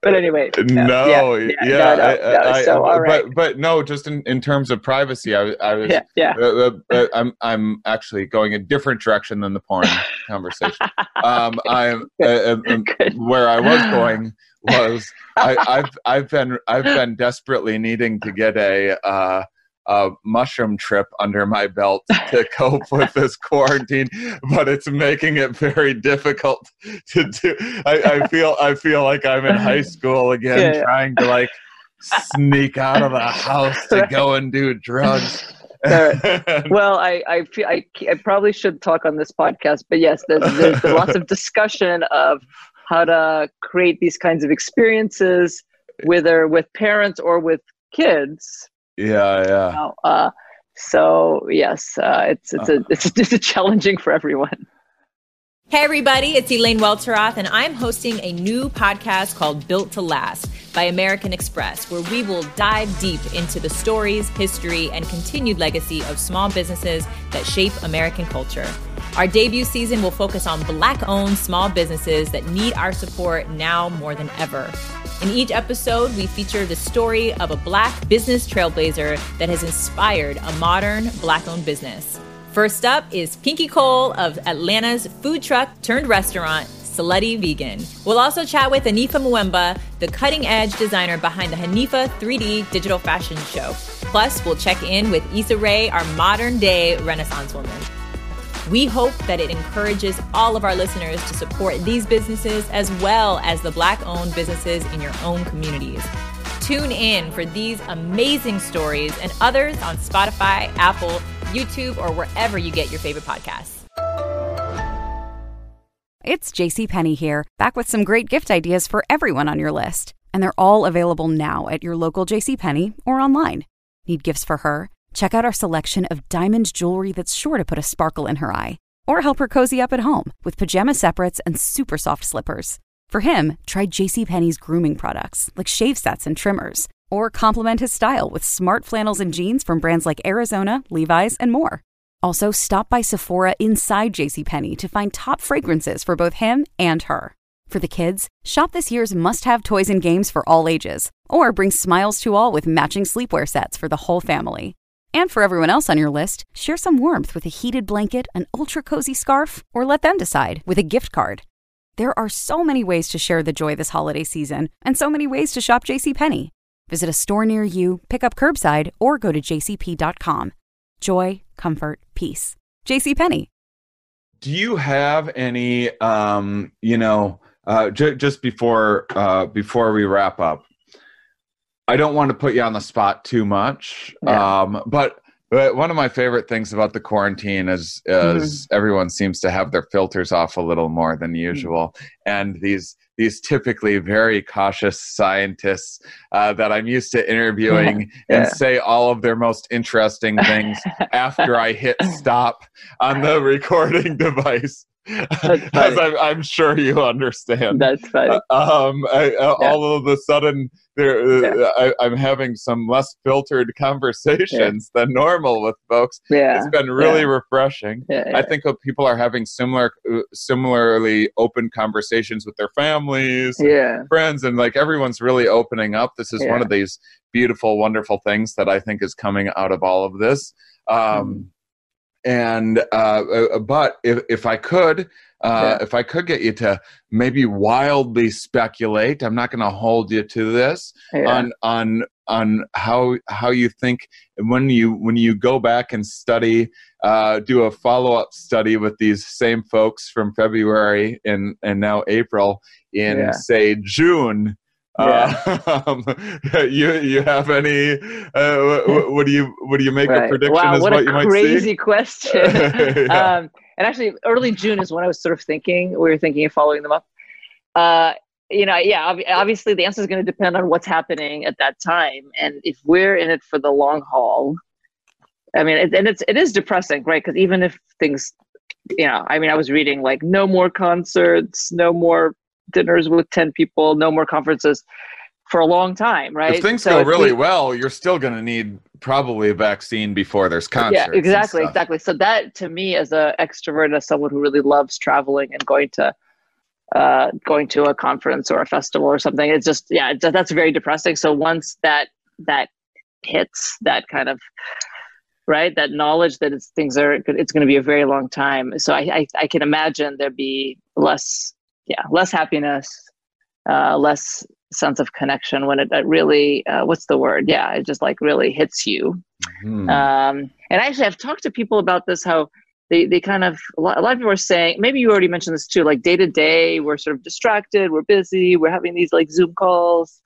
[0.00, 0.50] but anyway.
[0.56, 3.24] No, yeah, yeah, yeah no, no, I, so, all right.
[3.24, 6.34] but but no, just in, in terms of privacy, I, I was yeah, yeah.
[6.40, 9.86] Uh, uh, I, I'm I'm actually going a different direction than the porn
[10.26, 10.86] conversation.
[11.22, 12.84] Um, I'm uh, uh, um,
[13.16, 14.32] where I was going
[14.62, 18.98] was I, I've I've been I've been desperately needing to get a.
[19.06, 19.44] Uh,
[19.90, 24.06] a mushroom trip under my belt to cope with this quarantine,
[24.50, 26.70] but it's making it very difficult
[27.06, 27.56] to do.
[27.86, 30.82] I, I feel I feel like I'm in high school again, yeah.
[30.82, 31.48] trying to like
[32.00, 35.54] sneak out of the house to go and do drugs.
[36.70, 40.42] well, I I, feel, I I probably should talk on this podcast, but yes, there's,
[40.56, 42.42] there's lots of discussion of
[42.88, 45.62] how to create these kinds of experiences,
[46.04, 47.60] whether with parents or with
[47.92, 49.88] kids, yeah, yeah.
[50.04, 50.30] uh,
[50.76, 54.66] so yes, uh, it's it's a it's, it's a challenging for everyone.
[55.70, 60.48] Hey everybody, it's Elaine Welteroth, and I'm hosting a new podcast called Built to Last
[60.72, 66.00] by American Express, where we will dive deep into the stories, history, and continued legacy
[66.04, 68.66] of small businesses that shape American culture.
[69.18, 73.90] Our debut season will focus on Black owned small businesses that need our support now
[73.90, 74.72] more than ever.
[75.20, 80.38] In each episode, we feature the story of a Black business trailblazer that has inspired
[80.38, 82.18] a modern Black owned business.
[82.58, 87.86] First up is Pinky Cole of Atlanta's food truck turned restaurant, Slutty Vegan.
[88.04, 92.98] We'll also chat with Hanifa Mvuemba, the cutting edge designer behind the Hanifa 3D digital
[92.98, 93.74] fashion show.
[94.10, 97.70] Plus, we'll check in with Issa Rae, our modern day Renaissance woman.
[98.72, 103.38] We hope that it encourages all of our listeners to support these businesses as well
[103.44, 106.04] as the Black owned businesses in your own communities.
[106.60, 112.70] Tune in for these amazing stories and others on Spotify, Apple, YouTube, or wherever you
[112.70, 113.84] get your favorite podcasts.
[116.24, 120.12] It's JCPenney here, back with some great gift ideas for everyone on your list.
[120.34, 123.64] And they're all available now at your local JCPenney or online.
[124.06, 124.90] Need gifts for her?
[125.14, 128.54] Check out our selection of diamond jewelry that's sure to put a sparkle in her
[128.54, 128.76] eye.
[129.06, 132.78] Or help her cozy up at home with pajama separates and super soft slippers.
[133.08, 136.88] For him, try JCPenney's grooming products like shave sets and trimmers.
[137.10, 141.50] Or complement his style with smart flannels and jeans from brands like Arizona, Levi's, and
[141.50, 141.82] more.
[142.22, 147.34] Also, stop by Sephora inside JCPenney to find top fragrances for both him and her.
[147.68, 151.52] For the kids, shop this year's must have toys and games for all ages, or
[151.52, 154.74] bring smiles to all with matching sleepwear sets for the whole family.
[155.14, 158.46] And for everyone else on your list, share some warmth with a heated blanket, an
[158.58, 161.42] ultra cozy scarf, or let them decide with a gift card.
[161.96, 165.26] There are so many ways to share the joy this holiday season, and so many
[165.26, 166.50] ways to shop JCPenney.
[166.88, 170.52] Visit a store near you, pick up curbside, or go to jcp.com.
[171.00, 172.56] Joy, comfort, peace.
[172.86, 173.48] JCPenney.
[174.40, 180.40] Do you have any, um, you know, uh, j- just before uh, before we wrap
[180.40, 180.64] up,
[181.86, 184.60] I don't want to put you on the spot too much, yeah.
[184.62, 185.20] um, but
[185.50, 188.76] but one of my favorite things about the quarantine is is mm-hmm.
[188.76, 191.36] everyone seems to have their filters off a little more than mm-hmm.
[191.36, 192.06] usual, mm-hmm.
[192.26, 196.00] and these these typically very cautious scientists
[196.32, 198.44] uh, that I'm used to interviewing yeah.
[198.44, 200.78] and say all of their most interesting things
[201.12, 202.64] after I hit stop
[203.00, 204.86] on the recording device.
[205.42, 207.80] As I'm, I'm, sure you understand.
[207.80, 208.38] That's funny.
[208.50, 209.70] Uh, um, I, uh, yeah.
[209.70, 211.90] All of a sudden, there, uh, yeah.
[212.00, 215.04] I, am having some less filtered conversations yeah.
[215.04, 216.20] than normal with folks.
[216.28, 216.58] Yeah.
[216.58, 218.04] It's been really refreshing.
[218.10, 219.92] I think people are having similar,
[220.34, 224.02] similarly open conversations with their families, yeah.
[224.08, 226.12] friends, and like everyone's really opening up.
[226.18, 226.98] This is one of these
[227.32, 230.52] beautiful, wonderful things that I think is coming out of all of this.
[230.88, 231.44] Um, mm
[232.28, 235.08] and uh, uh, but if if I could,
[235.42, 235.82] uh, yeah.
[235.82, 236.78] if I could get you to
[237.10, 241.24] maybe wildly speculate, I'm not going to hold you to this yeah.
[241.26, 246.68] on on on how how you think when you when you go back and study,
[247.02, 252.04] uh, do a follow up study with these same folks from February and and now
[252.08, 252.60] April
[252.92, 253.30] in yeah.
[253.32, 254.58] say June.
[254.98, 255.40] Yeah.
[255.46, 256.04] Uh, um,
[256.54, 257.92] you you have any?
[258.34, 260.24] Uh, what, what, do you what do you make right.
[260.24, 261.28] a prediction wow, as what, what you might see?
[261.28, 262.40] Crazy question.
[262.44, 263.36] yeah.
[263.36, 265.90] um, and actually, early June is when I was sort of thinking.
[265.90, 267.06] We were thinking of following them up.
[267.76, 268.14] Uh,
[268.50, 269.16] you know, yeah.
[269.28, 272.78] Obviously, the answer is going to depend on what's happening at that time, and if
[272.84, 274.56] we're in it for the long haul.
[275.56, 277.22] I mean, it, and it's it is depressing, right?
[277.24, 278.32] Because even if things,
[278.90, 282.34] you know, I mean, I was reading like no more concerts, no more
[282.72, 284.84] dinners with 10 people, no more conferences
[285.48, 286.56] for a long time, right?
[286.56, 290.12] If things so go really we, well, you're still going to need probably a vaccine
[290.12, 291.08] before there's concerts.
[291.12, 291.98] Yeah, exactly, exactly.
[291.98, 295.88] So that to me, as an extrovert, as someone who really loves traveling and going
[295.90, 296.14] to
[296.94, 300.72] uh, going to a conference or a festival or something, it's just yeah, that's very
[300.72, 301.16] depressing.
[301.16, 302.08] So once that
[302.40, 302.68] that
[303.22, 304.38] hits that kind of
[305.46, 305.74] right?
[305.76, 308.78] That knowledge that it's things are it's going to be a very long time.
[308.78, 311.54] So I I, I can imagine there'd be less
[311.88, 312.88] yeah less happiness,
[313.68, 317.48] uh, less sense of connection when it, it really uh, what's the word?
[317.48, 319.22] Yeah it just like really hits you.
[319.64, 319.88] Mm-hmm.
[319.88, 322.48] um, and actually i've talked to people about this how
[322.90, 325.28] they, they kind of a lot, a lot of people are saying maybe you already
[325.28, 328.94] mentioned this too like day to day we're sort of distracted we're busy we're having
[328.94, 330.20] these like zoom calls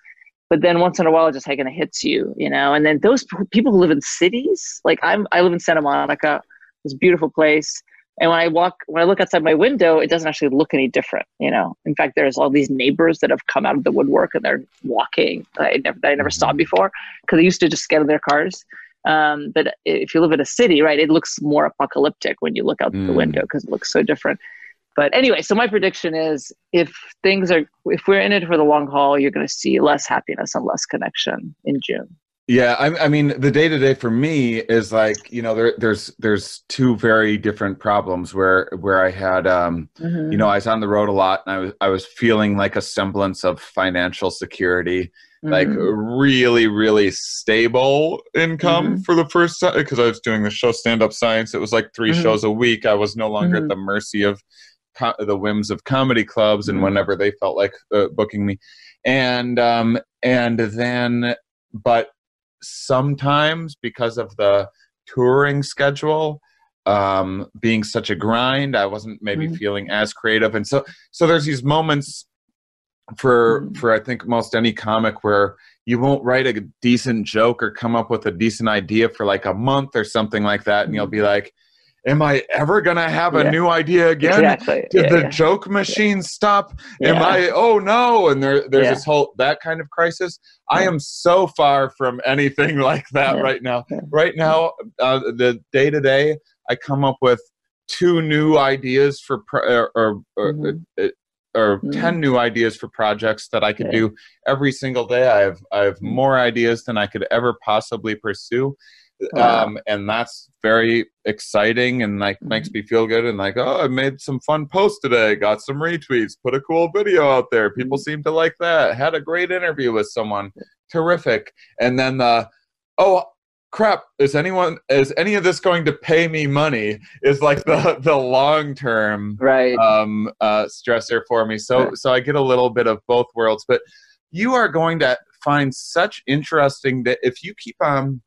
[0.49, 2.75] but then once in a while it just kind of hits you you know?
[2.75, 6.41] And then those people who live in cities like i'm i live in santa monica
[6.85, 7.83] this beautiful place
[8.21, 10.89] and when I walk, when I look outside my window, it doesn't actually look any
[10.89, 11.27] different.
[11.39, 14.35] You know, in fact, there's all these neighbors that have come out of the woodwork
[14.35, 15.47] and they're walking.
[15.59, 16.59] I never, that I never saw mm-hmm.
[16.59, 16.93] before
[17.23, 18.65] because they used to just get in their cars.
[19.05, 22.63] Um, but if you live in a city, right, it looks more apocalyptic when you
[22.63, 23.07] look out mm.
[23.07, 24.39] the window because it looks so different.
[24.95, 26.93] But anyway, so my prediction is if
[27.23, 30.07] things are, if we're in it for the long haul, you're going to see less
[30.07, 32.15] happiness and less connection in June.
[32.49, 35.75] Yeah, I, I mean, the day to day for me is like you know there
[35.79, 40.33] there's there's two very different problems where where I had um mm-hmm.
[40.33, 42.57] you know I was on the road a lot and I was I was feeling
[42.57, 45.13] like a semblance of financial security,
[45.45, 45.51] mm-hmm.
[45.51, 49.03] like really really stable income mm-hmm.
[49.03, 51.55] for the first time because I was doing the show Stand Up Science.
[51.55, 52.23] It was like 3 mm-hmm.
[52.23, 52.87] shows a week.
[52.87, 53.69] I was no longer at mm-hmm.
[53.69, 54.43] the mercy of
[54.97, 56.87] co- the whims of comedy clubs and mm-hmm.
[56.87, 58.59] whenever they felt like uh, booking me,
[59.05, 61.37] and um and then
[61.73, 62.11] but
[62.63, 64.69] sometimes because of the
[65.07, 66.41] touring schedule
[66.87, 69.55] um, being such a grind i wasn't maybe mm-hmm.
[69.55, 72.27] feeling as creative and so so there's these moments
[73.17, 73.75] for mm-hmm.
[73.75, 75.57] for i think most any comic where
[75.87, 79.45] you won't write a decent joke or come up with a decent idea for like
[79.45, 81.17] a month or something like that and you'll mm-hmm.
[81.17, 81.53] be like
[82.07, 83.51] am I ever gonna have a yeah.
[83.51, 84.33] new idea again?
[84.33, 84.87] Exactly.
[84.91, 85.29] Did yeah, the yeah.
[85.29, 86.79] joke machine stop?
[87.03, 87.51] Am I?
[87.51, 88.29] Oh no!
[88.29, 90.39] And there, there's this whole that kind of crisis.
[90.71, 93.85] I am so far from anything like that right now.
[94.11, 96.39] Right now, uh, the day to day,
[96.69, 97.41] I come up with
[97.89, 100.79] two new ideas for pro- or or, mm-hmm.
[101.01, 101.09] Uh,
[101.55, 101.91] or mm-hmm.
[101.91, 104.15] 10 new ideas for projects that I could do
[104.47, 105.29] every single day.
[105.29, 106.15] I have I have mm-hmm.
[106.15, 108.75] more ideas than I could ever possibly pursue
[109.33, 109.65] wow.
[109.65, 112.49] um, and that's very exciting and like mm-hmm.
[112.49, 115.77] makes me feel good and like oh i made some fun posts today got some
[115.77, 118.11] retweets put a cool video out there people mm-hmm.
[118.11, 120.51] seem to like that had a great interview with someone
[120.91, 122.49] terrific and then the
[122.99, 123.25] oh
[123.71, 127.97] crap is anyone is any of this going to pay me money is like the
[128.01, 131.97] the long term right um uh stressor for me so right.
[131.97, 133.81] so i get a little bit of both worlds but
[134.31, 138.21] you are going to find such interesting that if you keep on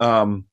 [0.00, 0.46] um,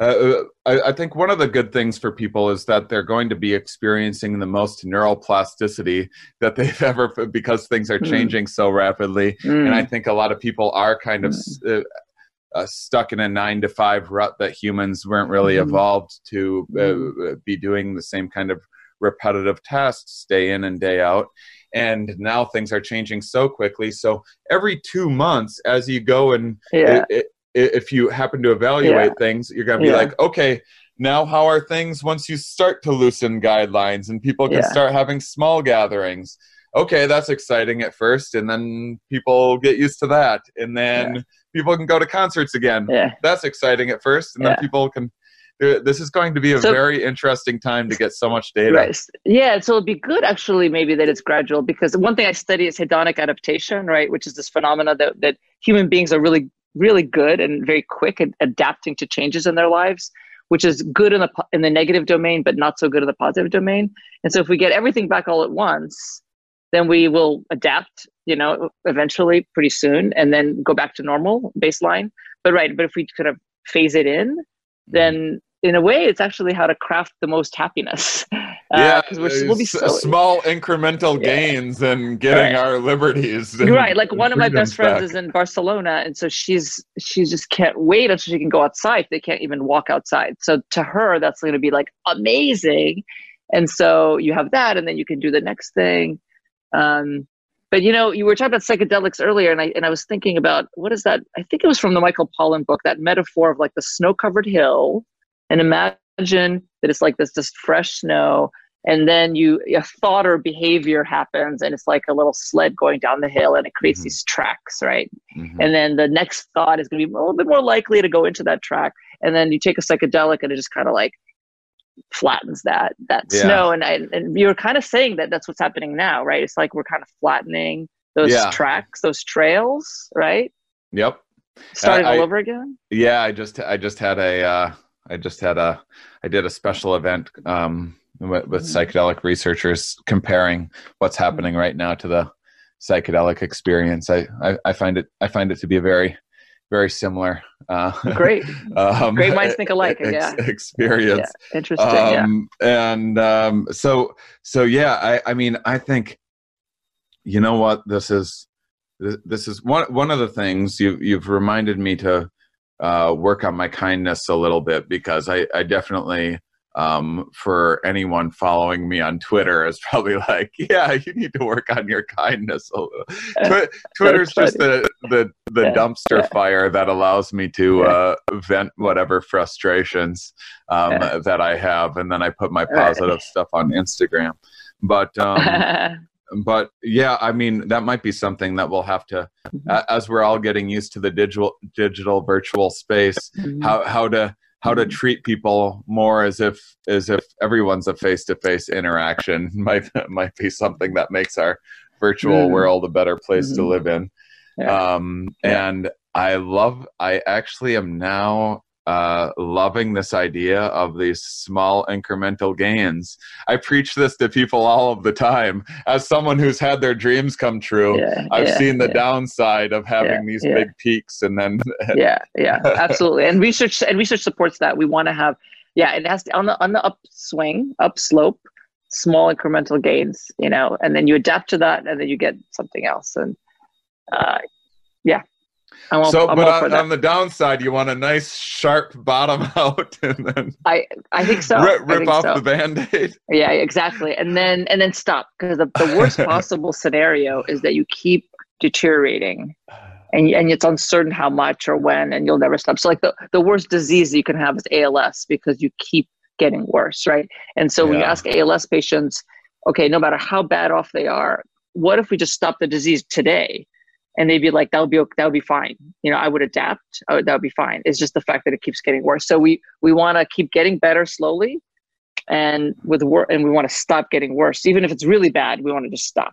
[0.00, 3.04] uh, uh, I, I, think one of the good things for people is that they're
[3.04, 6.08] going to be experiencing the most neuroplasticity
[6.40, 8.04] that they've ever because things are hmm.
[8.04, 8.48] changing mm.
[8.48, 9.66] so rapidly, mm.
[9.66, 9.88] and I hmm.
[9.88, 11.80] think a lot of people are kind of mm.
[11.80, 15.68] uh, uh, stuck in a nine to five rut that humans weren't really hmm.
[15.68, 18.60] evolved to uh, uh, be doing the same kind of
[19.00, 21.26] repetitive tasks day in and day out.
[21.72, 23.90] And now things are changing so quickly.
[23.90, 27.04] So every two months, as you go and yeah.
[27.10, 29.14] it, if you happen to evaluate yeah.
[29.18, 29.96] things, you're going to be yeah.
[29.96, 30.60] like, okay,
[30.98, 34.70] now how are things once you start to loosen guidelines and people can yeah.
[34.70, 36.38] start having small gatherings?
[36.76, 41.24] Okay, that's exciting at first, and then people get used to that, and then
[41.54, 42.88] people can go to concerts again.
[42.90, 43.12] Yeah.
[43.22, 45.12] That's exciting at first, and then people can
[45.60, 48.72] this is going to be a so, very interesting time to get so much data.
[48.72, 49.00] Right.
[49.24, 52.66] Yeah, so it'll be good actually maybe that it's gradual because one thing I study
[52.66, 57.02] is hedonic adaptation, right, which is this phenomena that that human beings are really really
[57.02, 60.10] good and very quick at adapting to changes in their lives
[60.48, 63.14] which is good in the in the negative domain but not so good in the
[63.14, 63.92] positive domain.
[64.22, 66.22] And so if we get everything back all at once
[66.72, 71.52] then we will adapt you know eventually pretty soon and then go back to normal
[71.58, 72.10] baseline.
[72.42, 74.92] But right but if we kind of phase it in mm-hmm.
[74.92, 78.24] then in a way, it's actually how to craft the most happiness.
[78.72, 81.36] Uh, yeah, we will be so, small incremental yeah.
[81.36, 82.56] gains and getting right.
[82.56, 83.60] our liberties.
[83.60, 85.02] right, like one of my best friends back.
[85.02, 89.06] is in Barcelona, and so she's she just can't wait until she can go outside.
[89.10, 90.36] They can't even walk outside.
[90.40, 93.04] So to her, that's going to be like amazing.
[93.52, 96.18] And so you have that, and then you can do the next thing.
[96.74, 97.28] Um,
[97.70, 100.36] but you know, you were talking about psychedelics earlier, and I and I was thinking
[100.36, 101.20] about what is that?
[101.36, 104.46] I think it was from the Michael Pollan book, that metaphor of like the snow-covered
[104.46, 105.04] hill
[105.50, 108.50] and imagine that it's like this just fresh snow
[108.86, 112.98] and then you a thought or behavior happens and it's like a little sled going
[112.98, 114.04] down the hill and it creates mm-hmm.
[114.04, 115.60] these tracks right mm-hmm.
[115.60, 118.08] and then the next thought is going to be a little bit more likely to
[118.08, 118.92] go into that track
[119.22, 121.12] and then you take a psychedelic and it just kind of like
[122.12, 123.42] flattens that that yeah.
[123.42, 126.56] snow and I, and you're kind of saying that that's what's happening now right it's
[126.56, 128.50] like we're kind of flattening those yeah.
[128.50, 130.52] tracks those trails right
[130.92, 131.20] yep
[131.72, 134.72] starting I, all over again yeah i just i just had a uh
[135.10, 135.82] I just had a
[136.22, 138.98] I did a special event um, with, with Mm-hmm.
[138.98, 142.30] psychedelic researchers comparing what's happening right now to the
[142.80, 144.10] psychedelic experience.
[144.10, 146.16] I, I, I find it I find it to be a very
[146.70, 147.42] very similar.
[147.68, 148.44] Uh, Great.
[148.76, 150.34] um, Great minds think alike, ex- yeah.
[150.46, 151.30] Experience.
[151.52, 152.24] Yeah, interesting, yeah.
[152.24, 156.18] Um, And um, so so yeah, I, I mean I think
[157.24, 158.46] you know what this is
[159.00, 162.30] this is one one of the things you you've reminded me to
[162.84, 166.38] uh, work on my kindness a little bit because I, I definitely
[166.76, 171.66] um, for anyone following me on Twitter is probably like, yeah, you need to work
[171.70, 173.04] on your kindness a little.
[173.46, 176.26] Twi- Twitter's just the the, the Yeah, dumpster yeah.
[176.32, 177.84] fire that allows me to Yeah.
[177.84, 178.16] uh,
[178.48, 180.34] vent whatever frustrations
[180.68, 182.86] um, that I have, and then I put my Right.
[182.86, 184.32] positive stuff on Instagram.
[184.82, 185.38] But um,
[186.44, 189.84] but yeah i mean that might be something that we'll have to Mm-hmm.
[189.90, 193.60] as we're all getting used to the digital digital virtual space Mm-hmm.
[193.62, 196.58] how how to how to treat people more as if
[196.88, 201.58] as if everyone's a face-to-face interaction might might be something that makes our
[202.00, 202.50] virtual Mm.
[202.52, 203.68] world a better place to Mhm.
[203.68, 204.10] live in
[204.58, 204.94] Yeah.
[204.94, 211.86] um and i love i actually am now uh loving this idea of these small
[211.86, 213.16] incremental gains.
[213.48, 215.64] I preach this to people all of the time.
[215.86, 218.92] As someone who's had their dreams come true Yeah, i've yeah, seen the yeah.
[218.92, 221.60] downside of having these big peaks and then
[221.96, 223.24] yeah yeah absolutely.
[223.26, 224.76] And research and research supports that.
[224.76, 225.36] We want to have
[225.74, 228.38] yeah it has to on the on the upswing upslope
[228.90, 232.34] small incremental gains you know and then you adapt to that and then you get
[232.52, 233.16] something else.
[233.16, 233.36] And
[234.12, 234.38] uh
[235.04, 235.22] yeah
[235.90, 239.98] I'm all, so but on, on the downside you want a nice sharp bottom out
[240.02, 241.60] and then I I think so.
[241.60, 242.34] rip, rip think off so.
[242.34, 244.16] the band-aid Yeah, exactly.
[244.16, 248.28] And then and then stop because the, the worst possible scenario is that you keep
[248.60, 249.54] deteriorating,
[250.12, 252.78] and and it's uncertain how much or when, and you'll never stop.
[252.78, 256.08] So like the the worst disease you can have is ALS because you keep
[256.38, 257.28] getting worse, right?
[257.56, 259.22] And so when you ask ALS patients,
[259.68, 261.44] okay, no matter how bad off they are,
[261.74, 263.66] what if we just stop the disease today?
[264.16, 265.76] And they'd be like, that would be that would be fine.
[266.02, 266.82] You know, I would adapt.
[267.10, 267.82] Would, that would be fine.
[267.84, 269.26] It's just the fact that it keeps getting worse.
[269.26, 271.58] So we we want to keep getting better slowly,
[272.28, 274.66] and with work, and we want to stop getting worse.
[274.66, 276.32] Even if it's really bad, we want to just stop.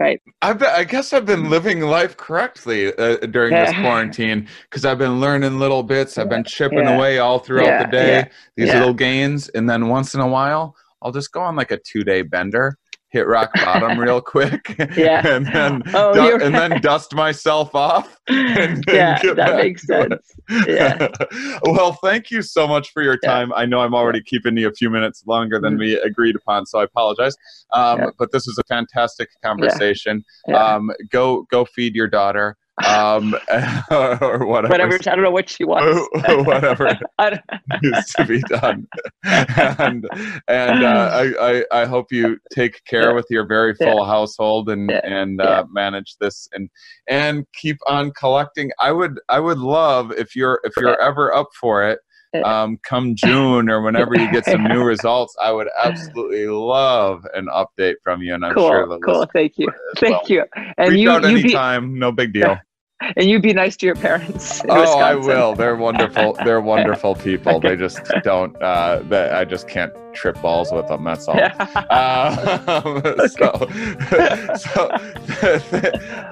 [0.00, 0.20] Right.
[0.40, 4.98] I've been, I guess I've been living life correctly uh, during this quarantine because I've
[4.98, 6.18] been learning little bits.
[6.18, 6.96] I've been chipping Yeah.
[6.96, 8.78] away all throughout Yeah, the day, yeah, these yeah.
[8.78, 12.22] little gains, and then once in a while, I'll just go on like a two-day
[12.22, 12.78] bender,
[13.12, 15.26] hit rock bottom real quick, Yeah.
[15.26, 18.18] and then Oh, du- and then dust myself off.
[18.28, 20.14] And, yeah, get that makes sense.
[20.66, 21.08] Yeah.
[21.64, 23.28] well, thank you so much for your Yeah.
[23.30, 23.52] time.
[23.54, 25.80] I know I'm already keeping you a few minutes longer than Mhm.
[25.80, 27.36] we agreed upon, so I apologize.
[27.72, 28.06] Um, Yeah.
[28.18, 30.24] But this was a fantastic conversation.
[30.48, 30.56] Yeah.
[30.74, 32.56] Um, go go feed your daughter,
[32.86, 33.34] um,
[33.90, 34.68] or whatever.
[34.72, 34.94] Whatever.
[34.94, 36.08] I don't know what she wants.
[36.46, 36.98] whatever
[37.82, 38.86] needs to be done.
[39.24, 40.08] and
[40.48, 43.12] and uh, I, I I hope you take care Yeah.
[43.14, 45.00] with your very full household and Yeah.
[45.04, 45.60] and Yeah.
[45.60, 46.70] uh, manage this and
[47.08, 48.70] and keep on collecting.
[48.80, 51.98] I would I would love if you're if you're ever up for it.
[52.44, 57.46] Um, come June or whenever you get some new results, I would absolutely love an
[57.46, 58.68] update from you, and I'm cool.
[58.68, 59.26] sure the cool.
[59.34, 59.68] Thank you.
[59.98, 60.22] Thank well.
[60.28, 60.44] you.
[60.78, 62.58] And Reach you out you be anytime, no big deal.
[63.16, 64.62] and you be nice to your parents.
[64.68, 65.54] Oh, I will.
[65.54, 66.36] They're wonderful.
[66.44, 67.60] They're wonderful people.
[67.60, 68.60] They just don't.
[68.62, 71.04] Uh, that I just can't trip balls with them.
[71.04, 71.38] That's all.
[71.92, 73.52] Um, so,
[74.56, 74.88] so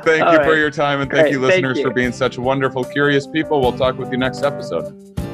[0.05, 1.32] thank All you for your time and thank Great.
[1.32, 1.84] you, Thank listeners, you.
[1.84, 3.61] for being such wonderful, curious people.
[3.61, 5.28] We'll talk with you next episode.